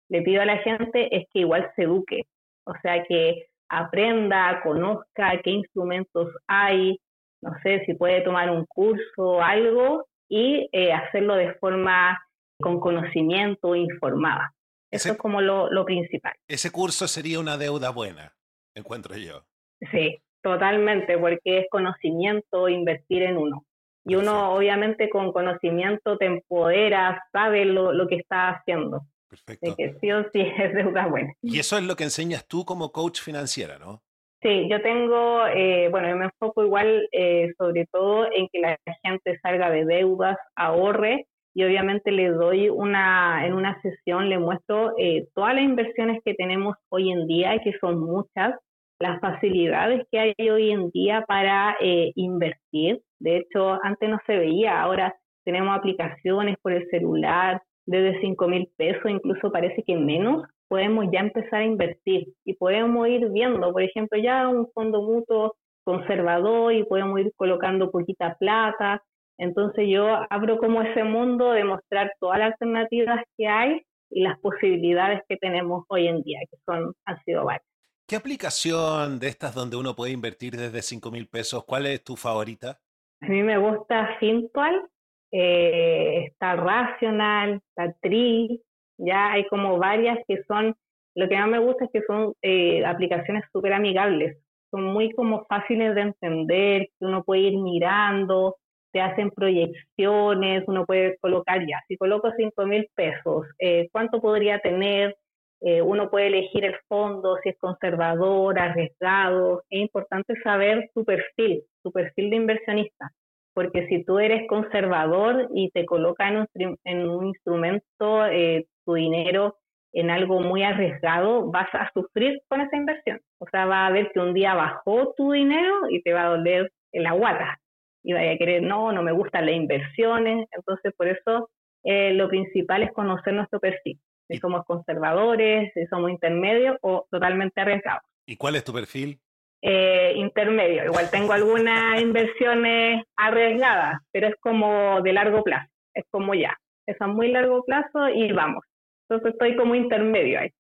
pido 0.08 0.42
a 0.42 0.46
la 0.46 0.60
gente 0.60 1.14
es 1.14 1.26
que 1.34 1.40
igual 1.40 1.70
se 1.76 1.84
eduque, 1.84 2.22
o 2.66 2.74
sea, 2.82 3.04
que 3.04 3.48
aprenda, 3.68 4.62
conozca 4.64 5.42
qué 5.44 5.50
instrumentos 5.50 6.30
hay, 6.48 6.98
no 7.42 7.52
sé 7.62 7.84
si 7.86 7.94
puede 7.94 8.22
tomar 8.22 8.50
un 8.50 8.66
curso 8.68 9.02
o 9.18 9.42
algo 9.42 10.06
y 10.30 10.70
eh, 10.72 10.94
hacerlo 10.94 11.36
de 11.36 11.56
forma 11.56 12.18
con 12.62 12.80
conocimiento 12.80 13.76
informada. 13.76 14.54
Eso 14.92 15.12
es 15.12 15.18
como 15.18 15.42
lo, 15.42 15.70
lo 15.70 15.86
principal. 15.86 16.34
Ese 16.48 16.72
curso 16.72 17.08
sería 17.08 17.40
una 17.40 17.58
deuda 17.58 17.90
buena, 17.90 18.34
encuentro 18.76 19.16
yo. 19.18 19.46
Sí, 19.92 20.20
totalmente, 20.42 21.18
porque 21.18 21.60
es 21.60 21.66
conocimiento, 21.70 22.70
invertir 22.70 23.24
en 23.24 23.38
uno. 23.38 23.66
Y 24.06 24.16
uno 24.16 24.54
obviamente 24.54 25.10
con 25.10 25.34
conocimiento 25.34 26.18
te 26.18 26.26
empodera, 26.26 27.24
sabe 27.32 27.66
lo, 27.66 27.92
lo 27.92 28.08
que 28.08 28.18
está 28.18 28.50
haciendo. 28.50 29.02
Perfecto. 29.28 29.76
que 29.76 29.96
sí 30.00 30.12
o 30.12 30.24
sí 30.32 30.42
es 30.58 30.74
deuda 30.74 31.08
buena. 31.08 31.34
Y 31.42 31.60
eso 31.60 31.78
es 31.78 31.84
lo 31.84 31.96
que 31.96 32.04
enseñas 32.04 32.48
tú 32.48 32.64
como 32.64 32.92
coach 32.92 33.22
financiera, 33.22 33.80
¿no? 33.80 34.04
Sí, 34.42 34.68
yo 34.70 34.80
tengo, 34.82 35.48
eh, 35.48 35.90
bueno, 35.90 36.08
yo 36.08 36.16
me 36.18 36.26
enfoco 36.26 36.64
igual 36.64 37.10
eh, 37.12 37.52
sobre 37.58 37.88
todo 37.88 38.32
en 38.32 38.48
que 38.50 38.60
la 38.60 38.78
gente 39.04 39.40
salga 39.42 39.72
de 39.72 39.86
deudas, 39.86 40.38
ahorre 40.56 41.28
y 41.56 41.64
obviamente 41.64 42.12
le 42.12 42.30
doy 42.30 42.70
una, 42.70 43.48
en 43.48 43.54
una 43.54 43.82
sesión 43.82 44.30
le 44.30 44.38
muestro 44.38 44.94
eh, 45.00 45.28
todas 45.34 45.56
las 45.56 45.64
inversiones 45.64 46.22
que 46.24 46.36
tenemos 46.36 46.76
hoy 46.90 47.12
en 47.12 47.26
día, 47.26 47.56
y 47.56 47.62
que 47.62 47.74
son 47.80 48.00
muchas, 48.00 48.54
las 49.00 49.20
facilidades 49.20 50.06
que 50.12 50.20
hay 50.20 50.50
hoy 50.50 50.72
en 50.72 50.90
día 50.92 51.24
para 51.28 51.76
invertir. 52.16 53.02
De 53.20 53.38
hecho, 53.38 53.78
antes 53.84 54.10
no 54.10 54.20
se 54.26 54.38
veía, 54.38 54.82
ahora 54.82 55.14
tenemos 55.44 55.78
aplicaciones 55.78 56.56
por 56.62 56.72
el 56.72 56.88
celular, 56.90 57.62
desde 57.86 58.20
5 58.22 58.48
mil 58.48 58.70
pesos, 58.78 59.10
incluso 59.10 59.52
parece 59.52 59.84
que 59.84 59.96
menos, 59.96 60.44
podemos 60.68 61.06
ya 61.12 61.20
empezar 61.20 61.62
a 61.62 61.66
invertir 61.66 62.28
y 62.44 62.54
podemos 62.56 63.08
ir 63.08 63.30
viendo, 63.30 63.72
por 63.72 63.84
ejemplo, 63.84 64.20
ya 64.20 64.48
un 64.48 64.68
fondo 64.74 65.02
mutuo 65.02 65.56
conservador 65.84 66.74
y 66.74 66.84
podemos 66.84 67.20
ir 67.20 67.32
colocando 67.36 67.92
poquita 67.92 68.36
plata. 68.40 69.04
Entonces 69.38 69.88
yo 69.90 70.08
abro 70.30 70.58
como 70.58 70.82
ese 70.82 71.04
mundo 71.04 71.52
de 71.52 71.64
mostrar 71.64 72.14
todas 72.20 72.40
las 72.40 72.54
alternativas 72.54 73.24
que 73.38 73.48
hay 73.48 73.82
y 74.10 74.22
las 74.22 74.40
posibilidades 74.40 75.22
que 75.28 75.38
tenemos 75.38 75.84
hoy 75.90 76.08
en 76.08 76.22
día, 76.22 76.40
que 76.50 76.58
son, 76.66 76.94
han 77.06 77.24
sido 77.24 77.46
varias. 77.46 77.68
¿Qué 78.08 78.16
aplicación 78.16 79.20
de 79.20 79.28
estas 79.28 79.56
donde 79.56 79.78
uno 79.78 79.96
puede 79.96 80.14
invertir 80.14 80.56
desde 80.56 80.82
5 80.82 81.10
mil 81.12 81.28
pesos, 81.28 81.66
cuál 81.66 81.88
es 81.88 82.04
tu 82.04 82.16
favorita? 82.16 82.80
A 83.22 83.28
mí 83.28 83.42
me 83.42 83.58
gusta 83.58 84.18
Fintual, 84.20 84.88
eh, 85.32 86.26
está 86.28 86.56
Racional, 86.56 87.62
está 87.70 87.94
Tri, 88.02 88.62
ya 88.98 89.32
hay 89.32 89.48
como 89.48 89.80
varias 89.80 90.20
que 90.28 90.44
son, 90.48 90.76
lo 91.16 91.28
que 91.28 91.36
más 91.36 91.48
me 91.50 91.60
gusta 91.60 91.86
es 91.86 91.92
que 91.92 92.04
son 92.06 92.34
eh, 92.42 92.86
aplicaciones 92.86 93.44
súper 93.52 93.74
amigables, 93.74 94.38
son 94.70 94.84
muy 94.84 95.12
como 95.14 95.44
fáciles 95.46 95.96
de 95.96 96.02
entender, 96.02 96.90
que 97.00 97.06
uno 97.06 97.24
puede 97.24 97.42
ir 97.42 97.58
mirando, 97.58 98.58
te 98.96 99.02
hacen 99.02 99.30
proyecciones, 99.30 100.64
uno 100.68 100.86
puede 100.86 101.18
colocar 101.18 101.60
ya, 101.68 101.84
si 101.90 101.98
coloco 101.98 102.32
5 102.32 102.66
mil 102.66 102.88
pesos, 102.96 103.46
eh, 103.60 103.90
¿cuánto 103.92 104.22
podría 104.22 104.60
tener? 104.60 105.18
Eh, 105.60 105.82
uno 105.82 106.10
puede 106.10 106.28
elegir 106.28 106.64
el 106.64 106.78
fondo, 106.88 107.38
si 107.44 107.50
es 107.50 107.58
conservador, 107.58 108.58
arriesgado. 108.58 109.64
Es 109.70 109.82
importante 109.82 110.36
saber 110.42 110.92
tu 110.94 111.04
perfil, 111.04 111.64
tu 111.84 111.92
perfil 111.92 112.30
de 112.30 112.36
inversionista, 112.38 113.12
porque 113.54 113.86
si 113.88 114.06
tú 114.06 114.18
eres 114.18 114.48
conservador 114.48 115.50
y 115.54 115.72
te 115.72 115.86
coloca 115.86 116.30
en 116.30 116.38
un, 116.38 116.78
en 116.86 117.10
un 117.10 117.26
instrumento 117.28 118.26
eh, 118.28 118.66
tu 118.86 118.94
dinero 118.94 119.58
en 119.92 120.10
algo 120.10 120.40
muy 120.40 120.64
arriesgado, 120.64 121.52
vas 121.52 121.68
a 121.74 121.92
sufrir 121.94 122.40
con 122.48 122.62
esa 122.62 122.78
inversión. 122.78 123.20
O 123.40 123.46
sea, 123.52 123.66
va 123.66 123.88
a 123.88 123.92
ver 123.92 124.10
que 124.14 124.22
un 124.22 124.34
día 124.34 124.54
bajó 124.54 125.14
tu 125.18 125.34
dinero 125.34 125.90
y 125.90 126.02
te 126.02 126.14
va 126.14 126.28
a 126.28 126.38
doler 126.38 126.72
la 126.94 127.12
guata. 127.12 127.60
Y 128.06 128.14
vaya 128.14 128.34
a 128.34 128.38
querer, 128.38 128.62
no, 128.62 128.92
no 128.92 129.02
me 129.02 129.12
gustan 129.12 129.48
las 129.48 129.56
inversiones. 129.56 130.48
Entonces, 130.52 130.94
por 130.96 131.08
eso 131.08 131.50
eh, 131.84 132.14
lo 132.14 132.30
principal 132.30 132.84
es 132.84 132.92
conocer 132.94 133.34
nuestro 133.34 133.60
perfil. 133.60 134.00
Si 134.28 134.38
somos 134.38 134.64
conservadores, 134.66 135.72
si 135.74 135.86
somos 135.88 136.12
intermedios 136.12 136.78
o 136.82 137.08
totalmente 137.12 137.62
arriesgados. 137.62 138.04
¿Y 138.28 138.38
cuál 138.38 138.56
es 138.56 138.64
tu 138.64 138.74
perfil? 138.74 139.20
Eh, 139.62 140.14
intermedio. 140.16 140.86
Igual 140.86 141.10
tengo 141.10 141.34
algunas 141.34 142.00
inversiones 142.02 143.04
arriesgadas, 143.16 144.00
pero 144.12 144.28
es 144.28 144.36
como 144.40 145.02
de 145.02 145.14
largo 145.14 145.44
plazo. 145.44 145.72
Es 145.94 146.06
como 146.12 146.34
ya. 146.34 146.56
Es 146.88 147.02
a 147.02 147.08
muy 147.08 147.32
largo 147.32 147.64
plazo 147.64 148.10
y 148.10 148.32
vamos. 148.32 148.64
Entonces 149.10 149.34
estoy 149.34 149.56
como 149.56 149.76
intermedio 149.76 150.40
ahí. 150.40 150.52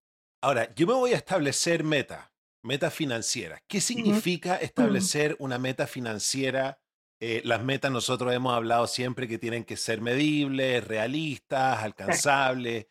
Ahora, 0.41 0.73
yo 0.75 0.87
me 0.87 0.93
voy 0.93 1.13
a 1.13 1.17
establecer 1.17 1.83
meta, 1.83 2.31
meta 2.63 2.91
financiera. 2.91 3.59
¿Qué 3.67 3.81
significa 3.81 4.57
establecer 4.57 5.35
una 5.39 5.57
meta 5.57 5.87
financiera? 5.87 6.77
Eh, 7.27 7.41
las 7.43 7.63
metas 7.63 7.91
nosotros 7.91 8.31
hemos 8.33 8.53
hablado 8.53 8.85
siempre 8.85 9.27
que 9.27 9.39
tienen 9.39 9.63
que 9.63 9.77
ser 9.77 9.99
medibles, 9.99 10.87
realistas, 10.87 11.83
alcanzables. 11.83 12.87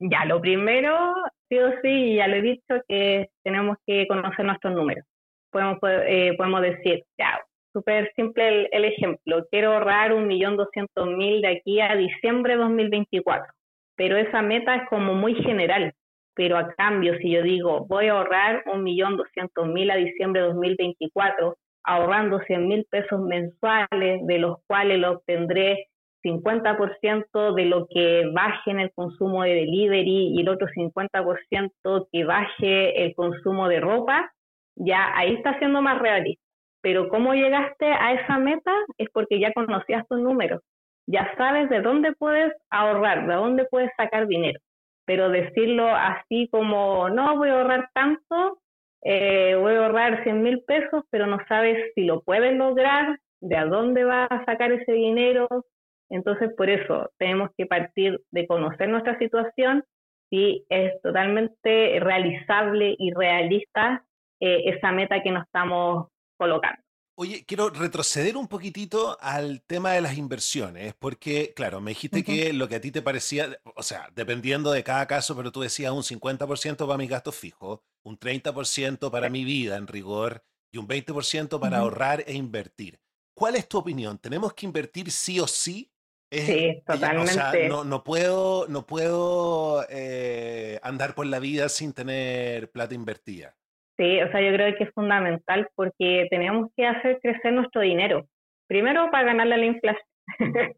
Ya, 0.00 0.24
lo 0.24 0.40
primero, 0.40 1.14
sí 1.48 1.58
o 1.58 1.70
sí, 1.82 2.16
ya 2.16 2.26
lo 2.26 2.36
he 2.36 2.42
dicho, 2.42 2.74
que 2.88 3.28
tenemos 3.44 3.76
que 3.86 4.08
conocer 4.08 4.44
nuestros 4.44 4.74
números. 4.74 5.04
Podemos, 5.50 5.78
eh, 5.84 6.34
podemos 6.36 6.62
decir, 6.62 7.04
ya, 7.16 7.40
súper 7.72 8.12
simple 8.16 8.48
el, 8.48 8.68
el, 8.72 8.84
ejemplo, 8.86 9.46
quiero 9.50 9.74
ahorrar 9.74 10.12
un 10.12 10.26
millón 10.26 10.56
doscientos 10.56 11.06
mil 11.06 11.40
de 11.40 11.48
aquí 11.48 11.80
a 11.80 11.94
diciembre 11.94 12.54
de 12.54 12.58
2024 12.58 13.56
pero 13.96 14.16
esa 14.16 14.42
meta 14.42 14.76
es 14.76 14.88
como 14.88 15.14
muy 15.14 15.34
general. 15.34 15.92
Pero 16.34 16.58
a 16.58 16.74
cambio, 16.74 17.16
si 17.18 17.30
yo 17.30 17.42
digo, 17.42 17.86
voy 17.86 18.08
a 18.08 18.12
ahorrar 18.12 18.62
un 18.66 18.82
millón 18.82 19.16
doscientos 19.16 19.66
mil 19.68 19.90
a 19.90 19.96
diciembre 19.96 20.42
de 20.42 20.48
2024, 20.48 21.56
ahorrando 21.86 22.40
100 22.40 22.68
mil 22.68 22.86
pesos 22.90 23.20
mensuales, 23.20 24.26
de 24.26 24.38
los 24.38 24.58
cuales 24.66 24.98
lo 24.98 25.12
obtendré 25.12 25.86
50% 26.24 27.54
de 27.54 27.64
lo 27.66 27.86
que 27.88 28.24
baje 28.34 28.70
en 28.70 28.80
el 28.80 28.92
consumo 28.92 29.44
de 29.44 29.54
delivery 29.54 30.34
y 30.34 30.40
el 30.40 30.48
otro 30.48 30.66
50% 30.68 32.08
que 32.12 32.24
baje 32.24 33.04
el 33.04 33.14
consumo 33.14 33.68
de 33.68 33.80
ropa, 33.80 34.32
ya 34.74 35.16
ahí 35.16 35.34
está 35.34 35.58
siendo 35.58 35.80
más 35.82 35.98
realista. 36.00 36.42
Pero 36.82 37.08
cómo 37.08 37.34
llegaste 37.34 37.86
a 37.86 38.12
esa 38.14 38.38
meta 38.38 38.72
es 38.98 39.08
porque 39.12 39.40
ya 39.40 39.52
conocías 39.52 40.06
tus 40.08 40.20
números 40.20 40.62
ya 41.06 41.32
sabes 41.36 41.68
de 41.70 41.80
dónde 41.80 42.12
puedes 42.12 42.52
ahorrar, 42.70 43.26
de 43.26 43.34
dónde 43.34 43.66
puedes 43.70 43.90
sacar 43.96 44.26
dinero. 44.26 44.60
Pero 45.04 45.28
decirlo 45.28 45.88
así 45.88 46.48
como, 46.50 47.08
no, 47.10 47.36
voy 47.36 47.48
a 47.48 47.60
ahorrar 47.60 47.88
tanto, 47.94 48.58
eh, 49.08 49.54
voy 49.54 49.74
a 49.74 49.86
ahorrar 49.86 50.24
100 50.24 50.42
mil 50.42 50.64
pesos, 50.66 51.04
pero 51.10 51.28
no 51.28 51.38
sabes 51.48 51.92
si 51.94 52.04
lo 52.04 52.22
puedes 52.22 52.56
lograr, 52.56 53.20
de 53.40 53.56
a 53.56 53.64
dónde 53.64 54.02
vas 54.02 54.26
a 54.32 54.44
sacar 54.44 54.72
ese 54.72 54.92
dinero. 54.92 55.46
Entonces, 56.10 56.52
por 56.56 56.68
eso 56.68 57.12
tenemos 57.16 57.50
que 57.56 57.66
partir 57.66 58.20
de 58.32 58.48
conocer 58.48 58.88
nuestra 58.88 59.16
situación, 59.18 59.84
si 60.28 60.66
es 60.70 61.00
totalmente 61.02 62.00
realizable 62.00 62.96
y 62.98 63.12
realista 63.12 64.04
eh, 64.40 64.62
esa 64.74 64.90
meta 64.90 65.22
que 65.22 65.30
nos 65.30 65.44
estamos 65.44 66.08
colocando. 66.36 66.85
Oye, 67.18 67.46
quiero 67.46 67.70
retroceder 67.70 68.36
un 68.36 68.46
poquitito 68.46 69.16
al 69.22 69.62
tema 69.62 69.92
de 69.92 70.02
las 70.02 70.18
inversiones, 70.18 70.92
porque, 70.98 71.54
claro, 71.56 71.80
me 71.80 71.92
dijiste 71.92 72.22
que 72.22 72.52
lo 72.52 72.68
que 72.68 72.74
a 72.74 72.80
ti 72.82 72.90
te 72.90 73.00
parecía, 73.00 73.58
o 73.74 73.82
sea, 73.82 74.10
dependiendo 74.14 74.70
de 74.70 74.84
cada 74.84 75.06
caso, 75.06 75.34
pero 75.34 75.50
tú 75.50 75.62
decías 75.62 75.92
un 75.92 76.02
50% 76.02 76.86
para 76.86 76.98
mis 76.98 77.08
gastos 77.08 77.34
fijos, 77.34 77.80
un 78.04 78.18
30% 78.18 79.10
para 79.10 79.30
mi 79.30 79.44
vida 79.44 79.78
en 79.78 79.86
rigor 79.86 80.44
y 80.70 80.76
un 80.76 80.86
20% 80.86 81.58
para 81.58 81.78
ahorrar 81.78 82.22
e 82.26 82.34
invertir. 82.34 83.00
¿Cuál 83.34 83.56
es 83.56 83.66
tu 83.66 83.78
opinión? 83.78 84.18
¿Tenemos 84.18 84.52
que 84.52 84.66
invertir 84.66 85.10
sí 85.10 85.40
o 85.40 85.46
sí? 85.46 85.90
sí, 86.30 86.82
totalmente. 86.86 87.30
O 87.30 87.34
sea, 87.34 87.52
no, 87.66 87.84
no 87.84 88.04
puedo, 88.04 88.68
no 88.68 88.86
puedo 88.86 89.86
eh, 89.88 90.78
andar 90.82 91.14
por 91.14 91.24
la 91.24 91.38
vida 91.38 91.70
sin 91.70 91.94
tener 91.94 92.70
plata 92.70 92.94
invertida. 92.94 93.56
Sí, 93.98 94.20
o 94.20 94.30
sea, 94.30 94.40
yo 94.42 94.52
creo 94.52 94.76
que 94.76 94.84
es 94.84 94.90
fundamental 94.94 95.68
porque 95.74 96.26
tenemos 96.30 96.70
que 96.76 96.86
hacer 96.86 97.18
crecer 97.20 97.52
nuestro 97.52 97.80
dinero. 97.80 98.26
Primero, 98.66 99.10
para 99.10 99.24
ganarle 99.24 99.56
la 99.56 99.66
inflación. 99.66 100.06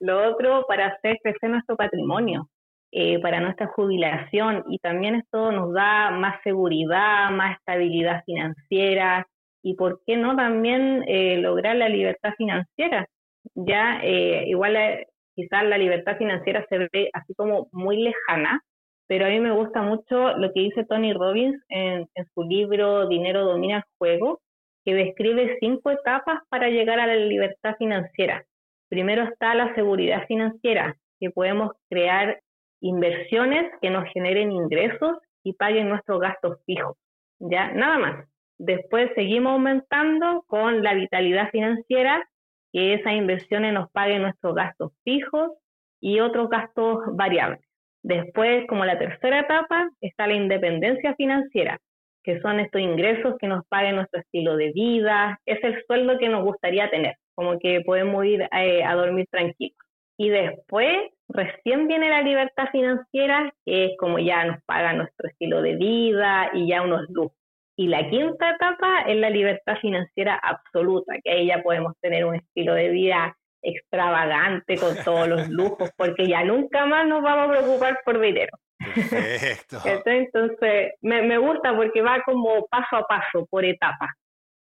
Lo 0.00 0.30
otro, 0.30 0.64
para 0.66 0.86
hacer 0.88 1.18
crecer 1.22 1.50
nuestro 1.50 1.76
patrimonio, 1.76 2.48
eh, 2.90 3.20
para 3.20 3.40
nuestra 3.40 3.68
jubilación. 3.68 4.64
Y 4.68 4.78
también 4.78 5.14
esto 5.16 5.52
nos 5.52 5.72
da 5.72 6.10
más 6.10 6.42
seguridad, 6.42 7.30
más 7.30 7.58
estabilidad 7.58 8.24
financiera 8.24 9.26
y, 9.62 9.74
¿por 9.74 10.00
qué 10.06 10.16
no, 10.16 10.36
también 10.36 11.04
eh, 11.08 11.38
lograr 11.38 11.76
la 11.76 11.88
libertad 11.88 12.34
financiera? 12.36 13.06
Ya, 13.54 14.00
eh, 14.02 14.44
igual 14.46 14.76
quizás 15.34 15.64
la 15.64 15.78
libertad 15.78 16.16
financiera 16.18 16.64
se 16.68 16.78
ve 16.78 17.10
así 17.12 17.34
como 17.34 17.68
muy 17.72 18.02
lejana, 18.02 18.60
pero 19.08 19.26
a 19.26 19.28
mí 19.28 19.40
me 19.40 19.52
gusta 19.52 19.82
mucho 19.82 20.36
lo 20.36 20.52
que 20.52 20.60
dice 20.60 20.84
Tony 20.84 21.12
Robbins 21.12 21.62
en, 21.68 22.08
su 22.34 22.42
libro 22.42 23.08
Dinero 23.08 23.44
domina 23.44 23.78
el 23.78 23.82
juego, 23.98 24.40
que 24.84 24.94
describe 24.94 25.58
cinco 25.60 25.90
etapas 25.90 26.40
para 26.48 26.68
llegar 26.68 26.98
a 26.98 27.06
la 27.06 27.16
libertad 27.16 27.76
financiera. 27.78 28.44
Primero 28.88 29.24
está 29.24 29.54
la 29.54 29.74
seguridad 29.74 30.26
financiera, 30.26 30.96
que 31.20 31.30
podemos 31.30 31.72
crear 31.88 32.40
inversiones 32.80 33.72
que 33.80 33.90
nos 33.90 34.04
generen 34.12 34.52
ingresos 34.52 35.18
y 35.42 35.54
paguen 35.54 35.88
nuestros 35.88 36.20
gastos 36.20 36.58
fijos. 36.66 36.96
Ya, 37.38 37.72
nada 37.72 37.98
más. 37.98 38.28
Después 38.58 39.10
seguimos 39.14 39.52
aumentando 39.52 40.44
con 40.46 40.82
la 40.82 40.94
vitalidad 40.94 41.50
financiera, 41.50 42.26
que 42.72 42.94
esas 42.94 43.12
inversiones 43.12 43.72
nos 43.72 43.90
paguen 43.90 44.22
nuestros 44.22 44.54
gastos 44.54 44.92
fijos 45.04 45.52
y 46.00 46.20
otros 46.20 46.48
gastos 46.48 47.00
variables. 47.14 47.60
Después, 48.06 48.68
como 48.68 48.84
la 48.84 49.00
tercera 49.00 49.40
etapa, 49.40 49.90
está 50.00 50.28
la 50.28 50.34
independencia 50.34 51.16
financiera, 51.16 51.76
que 52.22 52.40
son 52.40 52.60
estos 52.60 52.80
ingresos 52.80 53.34
que 53.40 53.48
nos 53.48 53.66
paguen 53.66 53.96
nuestro 53.96 54.20
estilo 54.20 54.56
de 54.56 54.70
vida, 54.70 55.40
es 55.44 55.58
el 55.64 55.84
sueldo 55.88 56.16
que 56.16 56.28
nos 56.28 56.44
gustaría 56.44 56.88
tener, 56.88 57.16
como 57.34 57.58
que 57.58 57.80
podemos 57.80 58.24
ir 58.24 58.42
eh, 58.42 58.84
a 58.84 58.94
dormir 58.94 59.26
tranquilos. 59.28 59.76
Y 60.16 60.28
después, 60.28 60.96
recién 61.28 61.88
viene 61.88 62.08
la 62.08 62.22
libertad 62.22 62.68
financiera, 62.70 63.52
que 63.64 63.86
es 63.86 63.96
como 63.98 64.20
ya 64.20 64.44
nos 64.44 64.62
paga 64.66 64.92
nuestro 64.92 65.28
estilo 65.28 65.60
de 65.60 65.74
vida 65.74 66.52
y 66.54 66.68
ya 66.68 66.82
unos 66.82 67.06
lujos. 67.08 67.36
Y 67.76 67.88
la 67.88 68.08
quinta 68.08 68.52
etapa 68.52 69.00
es 69.08 69.16
la 69.16 69.30
libertad 69.30 69.78
financiera 69.80 70.36
absoluta, 70.40 71.16
que 71.24 71.32
ahí 71.32 71.48
ya 71.48 71.60
podemos 71.60 71.94
tener 72.00 72.24
un 72.24 72.36
estilo 72.36 72.74
de 72.74 72.88
vida 72.88 73.36
extravagante 73.62 74.76
con 74.76 74.96
todos 75.04 75.28
los 75.28 75.48
lujos, 75.48 75.90
porque 75.96 76.28
ya 76.28 76.44
nunca 76.44 76.86
más 76.86 77.06
nos 77.06 77.22
vamos 77.22 77.48
a 77.48 77.50
preocupar 77.50 78.00
por 78.04 78.20
dinero. 78.20 78.56
Perfecto. 78.78 79.78
Entonces, 79.84 80.92
me, 81.00 81.22
me 81.22 81.38
gusta 81.38 81.74
porque 81.74 82.02
va 82.02 82.22
como 82.24 82.66
paso 82.66 82.96
a 82.96 83.02
paso, 83.06 83.46
por 83.46 83.64
etapas. 83.64 84.10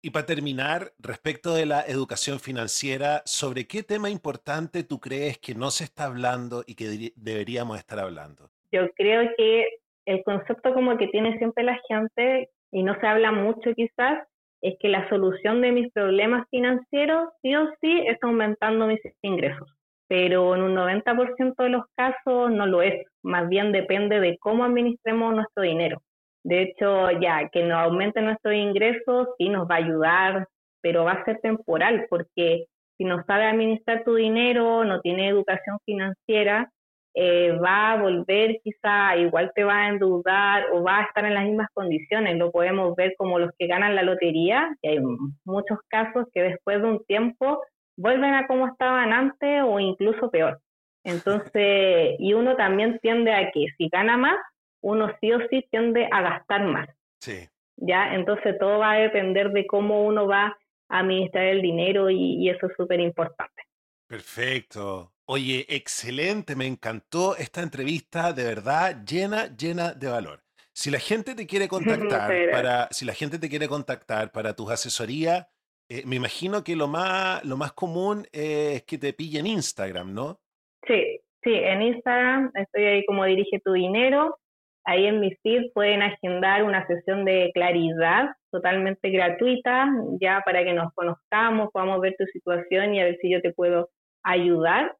Y 0.05 0.09
para 0.09 0.25
terminar, 0.25 0.91
respecto 0.99 1.53
de 1.53 1.65
la 1.65 1.81
educación 1.81 2.39
financiera, 2.39 3.21
¿sobre 3.25 3.67
qué 3.67 3.83
tema 3.83 4.09
importante 4.09 4.83
tú 4.83 4.99
crees 4.99 5.37
que 5.37 5.55
no 5.55 5.71
se 5.71 5.85
está 5.85 6.05
hablando 6.05 6.63
y 6.67 6.75
que 6.75 7.13
deberíamos 7.15 7.77
estar 7.77 7.99
hablando? 7.99 8.49
Yo 8.71 8.89
creo 8.95 9.29
que 9.37 9.65
el 10.05 10.21
concepto 10.25 10.73
como 10.73 10.97
que 10.97 11.07
tiene 11.07 11.37
siempre 11.37 11.63
la 11.63 11.79
gente, 11.87 12.49
y 12.71 12.83
no 12.83 12.99
se 12.99 13.07
habla 13.07 13.31
mucho 13.31 13.73
quizás, 13.73 14.27
es 14.63 14.75
que 14.79 14.87
la 14.87 15.07
solución 15.09 15.61
de 15.61 15.73
mis 15.73 15.91
problemas 15.91 16.47
financieros 16.49 17.29
sí 17.41 17.53
o 17.53 17.69
sí 17.81 18.01
es 18.07 18.17
aumentando 18.23 18.87
mis 18.87 19.01
ingresos, 19.21 19.69
pero 20.07 20.55
en 20.55 20.61
un 20.61 20.73
90% 20.73 21.63
de 21.63 21.69
los 21.69 21.83
casos 21.97 22.49
no 22.49 22.65
lo 22.65 22.81
es, 22.81 23.05
más 23.23 23.49
bien 23.49 23.73
depende 23.73 24.21
de 24.21 24.37
cómo 24.39 24.63
administremos 24.63 25.35
nuestro 25.35 25.63
dinero. 25.63 26.01
De 26.45 26.61
hecho, 26.61 27.11
ya 27.19 27.49
que 27.49 27.63
nos 27.63 27.77
aumente 27.77 28.21
nuestros 28.21 28.55
ingresos 28.55 29.27
sí 29.37 29.49
nos 29.49 29.69
va 29.69 29.75
a 29.75 29.79
ayudar, 29.79 30.47
pero 30.81 31.03
va 31.03 31.11
a 31.11 31.25
ser 31.25 31.39
temporal 31.41 32.07
porque 32.09 32.65
si 32.97 33.03
no 33.03 33.21
sabe 33.25 33.43
administrar 33.45 34.05
tu 34.05 34.15
dinero, 34.15 34.85
no 34.85 35.01
tiene 35.01 35.27
educación 35.27 35.77
financiera, 35.85 36.71
eh, 37.15 37.51
va 37.63 37.91
a 37.91 38.01
volver 38.01 38.59
quizá, 38.63 39.15
igual 39.17 39.51
te 39.53 39.63
va 39.63 39.85
a 39.85 39.89
endeudar 39.89 40.65
o 40.71 40.83
va 40.83 40.99
a 40.99 41.03
estar 41.03 41.25
en 41.25 41.33
las 41.35 41.45
mismas 41.45 41.69
condiciones. 41.73 42.37
Lo 42.37 42.51
podemos 42.51 42.95
ver 42.95 43.13
como 43.17 43.39
los 43.39 43.51
que 43.57 43.67
ganan 43.67 43.95
la 43.95 44.03
lotería, 44.03 44.75
y 44.81 44.87
hay 44.87 44.99
muchos 45.45 45.79
casos 45.87 46.25
que 46.33 46.41
después 46.41 46.81
de 46.81 46.87
un 46.87 47.05
tiempo 47.05 47.61
vuelven 47.95 48.33
a 48.33 48.47
como 48.47 48.67
estaban 48.67 49.13
antes 49.13 49.63
o 49.63 49.79
incluso 49.79 50.29
peor. 50.31 50.59
Entonces, 51.03 52.15
y 52.19 52.33
uno 52.33 52.55
también 52.55 52.99
tiende 53.01 53.33
a 53.33 53.51
que 53.51 53.65
si 53.77 53.89
gana 53.89 54.17
más, 54.17 54.37
uno 54.81 55.09
sí 55.19 55.31
o 55.31 55.39
sí 55.49 55.65
tiende 55.69 56.07
a 56.11 56.21
gastar 56.21 56.63
más. 56.65 56.89
Sí. 57.19 57.47
¿Ya? 57.77 58.15
Entonces 58.15 58.57
todo 58.59 58.79
va 58.79 58.93
a 58.93 58.99
depender 58.99 59.51
de 59.51 59.65
cómo 59.65 60.03
uno 60.03 60.27
va 60.27 60.57
a 60.89 60.99
administrar 60.99 61.45
el 61.45 61.61
dinero 61.61 62.09
y, 62.09 62.49
eso 62.49 62.67
es 62.67 62.73
súper 62.77 62.99
importante. 62.99 63.63
Perfecto. 64.07 65.12
Oye, 65.25 65.65
excelente, 65.69 66.55
me 66.55 66.67
encantó 66.67 67.37
esta 67.37 67.61
entrevista, 67.61 68.33
de 68.33 68.43
verdad, 68.43 69.05
llena, 69.05 69.55
llena 69.55 69.93
de 69.93 70.09
valor. 70.09 70.43
Si 70.73 70.91
la 70.91 70.99
gente 70.99 71.33
te 71.33 71.47
quiere 71.47 71.67
contactar 71.69 72.51
para, 72.51 72.87
si 72.91 73.05
la 73.05 73.13
gente 73.13 73.39
te 73.39 73.49
quiere 73.49 73.67
contactar 73.67 74.31
para 74.31 74.53
tus 74.53 74.69
asesorías, 74.69 75.47
eh, 75.89 76.03
me 76.05 76.15
imagino 76.15 76.63
que 76.63 76.75
lo 76.75 76.87
más, 76.87 77.43
lo 77.45 77.55
más 77.55 77.73
común 77.73 78.25
es 78.31 78.83
que 78.83 78.97
te 78.97 79.13
pillen 79.13 79.47
Instagram, 79.47 80.13
¿no? 80.13 80.39
Sí, 80.87 81.19
sí, 81.43 81.53
en 81.53 81.81
Instagram 81.81 82.51
estoy 82.55 82.83
ahí 82.83 83.05
como 83.05 83.25
dirige 83.25 83.59
tu 83.63 83.73
dinero. 83.73 84.37
Ahí 84.85 85.05
en 85.05 85.21
mi 85.21 85.33
feed 85.43 85.71
pueden 85.73 86.01
agendar 86.01 86.63
una 86.63 86.85
sesión 86.87 87.23
de 87.23 87.51
claridad 87.53 88.35
totalmente 88.51 89.09
gratuita, 89.09 89.89
ya 90.19 90.41
para 90.45 90.63
que 90.65 90.73
nos 90.73 90.93
conozcamos, 90.93 91.69
podamos 91.71 92.01
ver 92.01 92.15
tu 92.17 92.25
situación 92.25 92.93
y 92.93 92.99
a 92.99 93.05
ver 93.05 93.17
si 93.21 93.31
yo 93.31 93.41
te 93.41 93.53
puedo 93.53 93.89
ayudar. 94.23 94.93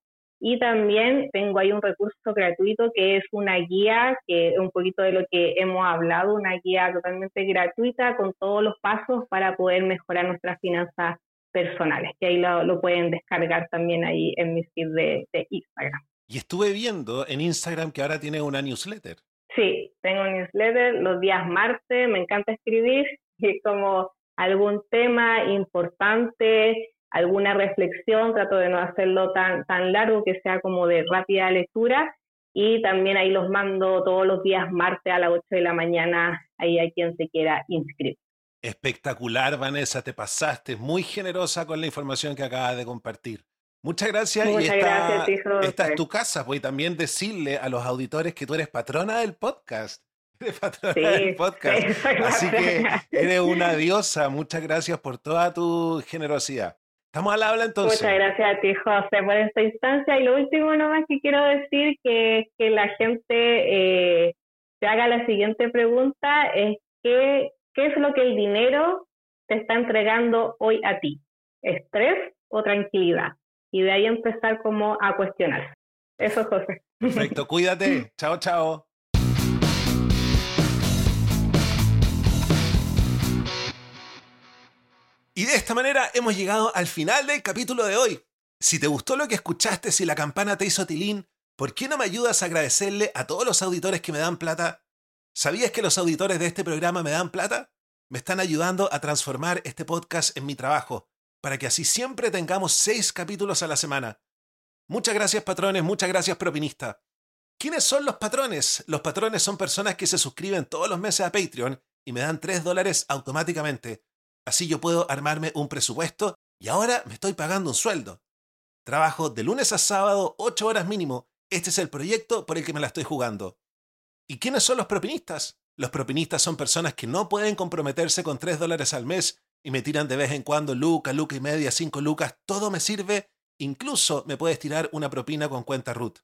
Y 0.45 0.59
también 0.59 1.29
tengo 1.31 1.57
ahí 1.57 1.71
un 1.71 1.81
recurso 1.81 2.33
gratuito 2.35 2.91
que 2.93 3.15
es 3.15 3.23
una 3.31 3.55
guía, 3.59 4.19
que 4.27 4.49
es 4.49 4.59
un 4.59 4.71
poquito 4.71 5.01
de 5.01 5.13
lo 5.13 5.25
que 5.31 5.53
hemos 5.55 5.85
hablado, 5.85 6.35
una 6.35 6.59
guía 6.61 6.91
totalmente 6.91 7.45
gratuita 7.45 8.17
con 8.17 8.33
todos 8.37 8.61
los 8.61 8.75
pasos 8.81 9.23
para 9.29 9.55
poder 9.55 9.83
mejorar 9.83 10.27
nuestras 10.27 10.59
finanzas 10.59 11.17
personales, 11.53 12.11
que 12.19 12.27
ahí 12.27 12.37
lo, 12.39 12.81
pueden 12.81 13.09
descargar 13.09 13.69
también 13.71 14.03
ahí 14.03 14.33
en 14.35 14.55
mi 14.55 14.65
feed 14.75 14.89
de, 14.93 15.27
de 15.31 15.47
Instagram. 15.49 16.01
Y 16.27 16.39
estuve 16.39 16.73
viendo 16.73 17.25
en 17.25 17.39
Instagram 17.39 17.93
que 17.93 18.01
ahora 18.01 18.19
tiene 18.19 18.41
una 18.41 18.61
newsletter. 18.61 19.15
Sí, 19.55 19.93
tengo 20.01 20.23
un 20.23 20.33
newsletter 20.33 20.95
los 20.95 21.21
días 21.21 21.47
martes, 21.47 22.09
me 22.09 22.19
encanta 22.19 22.51
escribir, 22.51 23.05
y 23.37 23.61
como 23.61 24.11
algún 24.35 24.81
tema 24.91 25.45
importante, 25.45 26.92
alguna 27.13 27.53
reflexión, 27.53 28.33
trato 28.33 28.57
de 28.57 28.69
no 28.69 28.79
hacerlo 28.79 29.31
tan, 29.33 29.63
tan 29.65 29.93
largo, 29.93 30.23
que 30.23 30.41
sea 30.41 30.59
como 30.59 30.87
de 30.87 31.05
rápida 31.09 31.49
lectura, 31.51 32.15
y 32.53 32.81
también 32.81 33.17
ahí 33.17 33.29
los 33.29 33.49
mando 33.49 34.03
todos 34.03 34.27
los 34.27 34.43
días 34.43 34.71
martes 34.71 35.13
a 35.13 35.19
las 35.19 35.29
8 35.29 35.43
de 35.51 35.61
la 35.61 35.73
mañana, 35.73 36.45
ahí 36.57 36.79
a 36.79 36.91
quien 36.91 37.15
se 37.15 37.29
quiera 37.29 37.63
inscribir. 37.67 38.17
Espectacular, 38.61 39.57
Vanessa, 39.57 40.01
te 40.01 40.13
pasaste, 40.13 40.75
muy 40.75 41.03
generosa 41.03 41.65
con 41.67 41.79
la 41.79 41.85
información 41.85 42.35
que 42.35 42.43
acabas 42.43 42.77
de 42.77 42.85
compartir. 42.85 43.43
Muchas 43.83 44.07
gracias. 44.07 44.47
Muchas 44.47 44.75
y 44.75 44.79
esta, 44.79 45.07
gracias, 45.07 45.41
esta 45.63 45.87
es 45.89 45.95
tu 45.95 46.07
casa. 46.07 46.43
Voy 46.43 46.59
también 46.59 46.95
decirle 46.95 47.57
a 47.57 47.67
los 47.69 47.85
auditores 47.85 48.33
que 48.33 48.45
tú 48.45 48.55
eres 48.55 48.69
patrona 48.69 49.19
del 49.19 49.35
podcast. 49.35 50.03
Eres 50.39 50.59
patrona 50.59 51.11
del 51.11 51.35
podcast. 51.35 52.05
Así 52.25 52.49
que 52.49 52.85
eres 53.11 53.39
una 53.39 53.75
diosa. 53.75 54.29
Muchas 54.29 54.63
gracias 54.63 54.99
por 54.99 55.17
toda 55.17 55.53
tu 55.53 56.01
generosidad. 56.07 56.77
Estamos 57.13 57.33
al 57.33 57.43
habla 57.43 57.65
entonces. 57.65 58.01
Muchas 58.01 58.15
gracias 58.15 58.57
a 58.57 58.59
ti, 58.59 58.73
José, 58.73 59.23
por 59.23 59.37
esta 59.37 59.61
instancia. 59.61 60.19
Y 60.19 60.23
lo 60.23 60.35
último 60.35 60.75
nomás 60.75 61.05
que 61.07 61.19
quiero 61.19 61.43
decir 61.43 61.95
que, 62.03 62.47
que 62.57 62.69
la 62.71 62.89
gente 62.97 64.27
eh, 64.27 64.33
se 64.79 64.87
haga 64.87 65.07
la 65.07 65.25
siguiente 65.27 65.69
pregunta 65.69 66.47
es 66.47 66.77
que, 67.03 67.51
¿qué 67.75 67.85
es 67.85 67.97
lo 67.97 68.13
que 68.13 68.21
el 68.23 68.35
dinero 68.35 69.07
te 69.47 69.57
está 69.57 69.75
entregando 69.75 70.55
hoy 70.59 70.81
a 70.83 70.99
ti? 70.99 71.21
¿Estrés 71.61 72.33
o 72.49 72.63
tranquilidad? 72.63 73.33
y 73.73 73.81
de 73.81 73.91
ahí 73.91 74.05
empezar 74.05 74.61
como 74.61 74.97
a 75.01 75.15
cuestionar. 75.17 75.75
Eso 76.17 76.41
es 76.41 76.47
José. 76.47 76.83
Perfecto, 76.99 77.47
cuídate. 77.47 78.13
chao, 78.17 78.37
chao. 78.37 78.87
Y 85.35 85.45
de 85.45 85.55
esta 85.55 85.73
manera 85.73 86.11
hemos 86.13 86.35
llegado 86.35 86.75
al 86.75 86.85
final 86.85 87.25
del 87.25 87.41
capítulo 87.41 87.85
de 87.85 87.97
hoy. 87.97 88.23
Si 88.59 88.77
te 88.77 88.85
gustó 88.85 89.15
lo 89.15 89.27
que 89.27 89.35
escuchaste, 89.35 89.91
si 89.91 90.05
la 90.05 90.13
campana 90.13 90.57
te 90.57 90.65
hizo 90.65 90.85
tilín, 90.85 91.27
¿por 91.57 91.73
qué 91.73 91.87
no 91.87 91.97
me 91.97 92.05
ayudas 92.05 92.41
a 92.41 92.45
agradecerle 92.45 93.11
a 93.15 93.25
todos 93.25 93.43
los 93.43 93.63
auditores 93.63 94.01
que 94.01 94.11
me 94.11 94.19
dan 94.19 94.37
plata? 94.37 94.85
¿Sabías 95.35 95.71
que 95.71 95.81
los 95.81 95.97
auditores 95.97 96.37
de 96.37 96.45
este 96.45 96.63
programa 96.63 97.01
me 97.01 97.09
dan 97.09 97.31
plata? 97.31 97.73
Me 98.11 98.19
están 98.19 98.39
ayudando 98.39 98.93
a 98.93 99.01
transformar 99.01 99.61
este 99.65 99.85
podcast 99.85 100.37
en 100.37 100.45
mi 100.45 100.53
trabajo 100.53 101.09
para 101.41 101.57
que 101.57 101.65
así 101.65 101.83
siempre 101.83 102.29
tengamos 102.29 102.71
seis 102.71 103.11
capítulos 103.11 103.63
a 103.63 103.67
la 103.67 103.75
semana. 103.75 104.21
Muchas 104.87 105.15
gracias 105.15 105.43
patrones, 105.43 105.81
muchas 105.81 106.09
gracias 106.09 106.37
propinista. 106.37 107.01
¿Quiénes 107.57 107.83
son 107.83 108.05
los 108.05 108.17
patrones? 108.17 108.83
Los 108.85 109.01
patrones 109.01 109.41
son 109.41 109.57
personas 109.57 109.95
que 109.95 110.05
se 110.05 110.19
suscriben 110.19 110.65
todos 110.65 110.87
los 110.87 110.99
meses 110.99 111.25
a 111.25 111.31
Patreon 111.31 111.81
y 112.05 112.13
me 112.13 112.21
dan 112.21 112.39
3 112.39 112.63
dólares 112.63 113.05
automáticamente. 113.07 114.05
Así 114.45 114.67
yo 114.67 114.81
puedo 114.81 115.09
armarme 115.09 115.51
un 115.55 115.67
presupuesto 115.67 116.35
y 116.59 116.67
ahora 116.67 117.03
me 117.05 117.13
estoy 117.13 117.33
pagando 117.33 117.69
un 117.69 117.75
sueldo. 117.75 118.21
Trabajo 118.85 119.29
de 119.29 119.43
lunes 119.43 119.71
a 119.71 119.77
sábado, 119.77 120.35
8 120.37 120.67
horas 120.67 120.87
mínimo. 120.87 121.27
Este 121.49 121.69
es 121.69 121.77
el 121.77 121.89
proyecto 121.89 122.45
por 122.45 122.57
el 122.57 122.65
que 122.65 122.73
me 122.73 122.79
la 122.79 122.87
estoy 122.87 123.03
jugando. 123.03 123.57
¿Y 124.27 124.39
quiénes 124.39 124.63
son 124.63 124.77
los 124.77 124.87
propinistas? 124.87 125.59
Los 125.77 125.89
propinistas 125.89 126.41
son 126.41 126.57
personas 126.57 126.93
que 126.93 127.07
no 127.07 127.29
pueden 127.29 127.55
comprometerse 127.55 128.23
con 128.23 128.37
3 128.37 128.59
dólares 128.59 128.93
al 128.93 129.05
mes 129.05 129.41
y 129.63 129.71
me 129.71 129.81
tiran 129.81 130.07
de 130.07 130.17
vez 130.17 130.31
en 130.31 130.43
cuando 130.43 130.75
lucas, 130.75 131.15
lucas 131.15 131.37
y 131.37 131.41
media, 131.41 131.71
cinco 131.71 132.01
lucas, 132.01 132.37
todo 132.45 132.69
me 132.69 132.79
sirve, 132.79 133.29
incluso 133.57 134.23
me 134.27 134.37
puedes 134.37 134.59
tirar 134.59 134.89
una 134.91 135.09
propina 135.09 135.47
con 135.47 135.63
cuenta 135.63 135.93
root. 135.93 136.19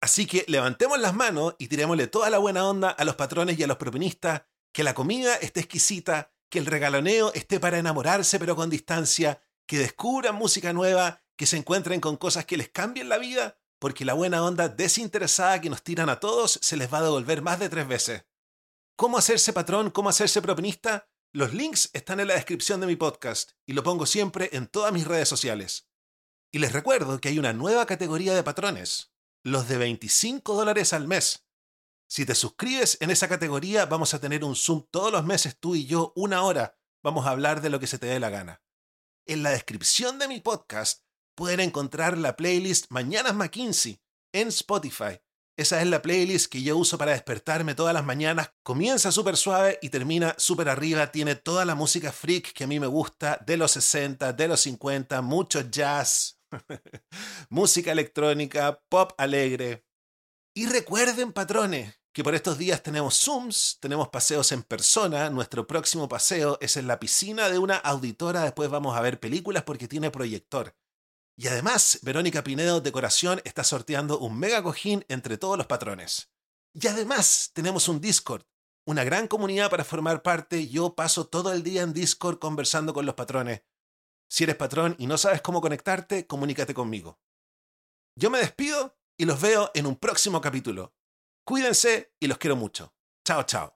Así 0.00 0.26
que 0.26 0.44
levantemos 0.46 1.00
las 1.00 1.14
manos 1.14 1.56
y 1.58 1.68
tirémosle 1.68 2.06
toda 2.06 2.28
la 2.28 2.38
buena 2.38 2.68
onda 2.68 2.90
a 2.90 3.04
los 3.04 3.16
patrones 3.16 3.58
y 3.58 3.62
a 3.62 3.66
los 3.66 3.78
propinistas, 3.78 4.42
que 4.74 4.84
la 4.84 4.94
comida 4.94 5.36
esté 5.36 5.60
exquisita, 5.60 6.34
que 6.48 6.58
el 6.58 6.66
regaloneo 6.66 7.32
esté 7.34 7.60
para 7.60 7.78
enamorarse 7.78 8.38
pero 8.38 8.56
con 8.56 8.70
distancia, 8.70 9.42
que 9.66 9.78
descubran 9.78 10.34
música 10.34 10.72
nueva, 10.72 11.22
que 11.36 11.46
se 11.46 11.56
encuentren 11.56 12.00
con 12.00 12.16
cosas 12.16 12.44
que 12.46 12.56
les 12.56 12.68
cambien 12.68 13.08
la 13.08 13.18
vida, 13.18 13.58
porque 13.78 14.04
la 14.04 14.14
buena 14.14 14.42
onda 14.42 14.68
desinteresada 14.68 15.60
que 15.60 15.70
nos 15.70 15.82
tiran 15.82 16.08
a 16.08 16.20
todos 16.20 16.58
se 16.62 16.76
les 16.76 16.92
va 16.92 16.98
a 16.98 17.04
devolver 17.04 17.42
más 17.42 17.58
de 17.58 17.68
tres 17.68 17.86
veces. 17.86 18.24
¿Cómo 18.96 19.18
hacerse 19.18 19.52
patrón? 19.52 19.90
¿Cómo 19.90 20.08
hacerse 20.08 20.40
propinista? 20.40 21.08
Los 21.32 21.52
links 21.52 21.90
están 21.92 22.20
en 22.20 22.28
la 22.28 22.34
descripción 22.34 22.80
de 22.80 22.86
mi 22.86 22.96
podcast 22.96 23.50
y 23.66 23.74
lo 23.74 23.82
pongo 23.82 24.06
siempre 24.06 24.48
en 24.52 24.66
todas 24.66 24.92
mis 24.92 25.06
redes 25.06 25.28
sociales. 25.28 25.90
Y 26.50 26.58
les 26.58 26.72
recuerdo 26.72 27.20
que 27.20 27.28
hay 27.28 27.38
una 27.38 27.52
nueva 27.52 27.84
categoría 27.84 28.34
de 28.34 28.42
patrones, 28.42 29.12
los 29.42 29.68
de 29.68 29.76
25 29.76 30.54
dólares 30.54 30.94
al 30.94 31.06
mes. 31.06 31.45
Si 32.08 32.24
te 32.24 32.34
suscribes 32.34 32.98
en 33.00 33.10
esa 33.10 33.28
categoría 33.28 33.86
vamos 33.86 34.14
a 34.14 34.20
tener 34.20 34.44
un 34.44 34.56
Zoom 34.56 34.86
todos 34.90 35.12
los 35.12 35.24
meses 35.24 35.58
tú 35.58 35.74
y 35.74 35.86
yo, 35.86 36.12
una 36.16 36.42
hora. 36.42 36.76
Vamos 37.02 37.26
a 37.26 37.30
hablar 37.30 37.60
de 37.60 37.70
lo 37.70 37.80
que 37.80 37.86
se 37.86 37.98
te 37.98 38.06
dé 38.06 38.20
la 38.20 38.30
gana. 38.30 38.62
En 39.26 39.42
la 39.42 39.50
descripción 39.50 40.18
de 40.18 40.28
mi 40.28 40.40
podcast 40.40 41.04
pueden 41.34 41.60
encontrar 41.60 42.16
la 42.16 42.36
playlist 42.36 42.86
Mañanas 42.90 43.34
McKinsey 43.34 44.00
en 44.32 44.48
Spotify 44.48 45.20
esa 45.58 45.80
es 45.80 45.86
la 45.86 46.02
playlist 46.02 46.52
que 46.52 46.62
yo 46.62 46.76
uso 46.76 46.98
para 46.98 47.12
despertarme 47.12 47.74
todas 47.74 47.94
las 47.94 48.04
mañanas. 48.04 48.52
Comienza 48.62 49.10
súper 49.10 49.38
suave 49.38 49.78
y 49.80 49.88
termina 49.88 50.34
súper 50.36 50.68
arriba. 50.68 51.10
Tiene 51.10 51.34
toda 51.34 51.64
la 51.64 51.74
música 51.74 52.12
freak 52.12 52.52
que 52.52 52.64
a 52.64 52.66
mí 52.66 52.78
me 52.78 52.86
gusta, 52.86 53.42
de 53.46 53.56
los 53.56 53.70
60, 53.70 54.34
de 54.34 54.48
los 54.48 54.60
50, 54.60 55.22
mucho 55.22 55.62
jazz, 55.62 56.42
música 57.48 57.92
electrónica, 57.92 58.82
pop 58.90 59.12
alegre. 59.16 59.85
Y 60.58 60.64
recuerden, 60.64 61.34
patrones, 61.34 62.00
que 62.14 62.24
por 62.24 62.34
estos 62.34 62.56
días 62.56 62.82
tenemos 62.82 63.22
Zooms, 63.22 63.76
tenemos 63.78 64.08
paseos 64.08 64.52
en 64.52 64.62
persona. 64.62 65.28
Nuestro 65.28 65.66
próximo 65.66 66.08
paseo 66.08 66.56
es 66.62 66.78
en 66.78 66.86
la 66.86 66.98
piscina 66.98 67.50
de 67.50 67.58
una 67.58 67.76
auditora. 67.76 68.40
Después 68.40 68.70
vamos 68.70 68.96
a 68.96 69.02
ver 69.02 69.20
películas 69.20 69.64
porque 69.64 69.86
tiene 69.86 70.10
proyector. 70.10 70.74
Y 71.36 71.48
además, 71.48 71.98
Verónica 72.00 72.42
Pinedo 72.42 72.80
Decoración 72.80 73.42
está 73.44 73.64
sorteando 73.64 74.18
un 74.18 74.38
mega 74.38 74.62
cojín 74.62 75.04
entre 75.08 75.36
todos 75.36 75.58
los 75.58 75.66
patrones. 75.66 76.32
Y 76.72 76.86
además, 76.86 77.50
tenemos 77.52 77.86
un 77.86 78.00
Discord, 78.00 78.46
una 78.86 79.04
gran 79.04 79.28
comunidad 79.28 79.68
para 79.68 79.84
formar 79.84 80.22
parte. 80.22 80.68
Yo 80.68 80.94
paso 80.94 81.26
todo 81.26 81.52
el 81.52 81.62
día 81.62 81.82
en 81.82 81.92
Discord 81.92 82.38
conversando 82.38 82.94
con 82.94 83.04
los 83.04 83.14
patrones. 83.14 83.60
Si 84.30 84.44
eres 84.44 84.56
patrón 84.56 84.96
y 84.98 85.06
no 85.06 85.18
sabes 85.18 85.42
cómo 85.42 85.60
conectarte, 85.60 86.26
comunícate 86.26 86.72
conmigo. 86.72 87.20
Yo 88.18 88.30
me 88.30 88.38
despido 88.38 88.95
y 89.18 89.24
los 89.24 89.40
veo 89.40 89.70
en 89.74 89.86
un 89.86 89.96
próximo 89.96 90.40
capítulo. 90.40 90.94
Cuídense 91.44 92.14
y 92.20 92.26
los 92.26 92.38
quiero 92.38 92.56
mucho. 92.56 92.94
Chao, 93.24 93.44
chao. 93.44 93.75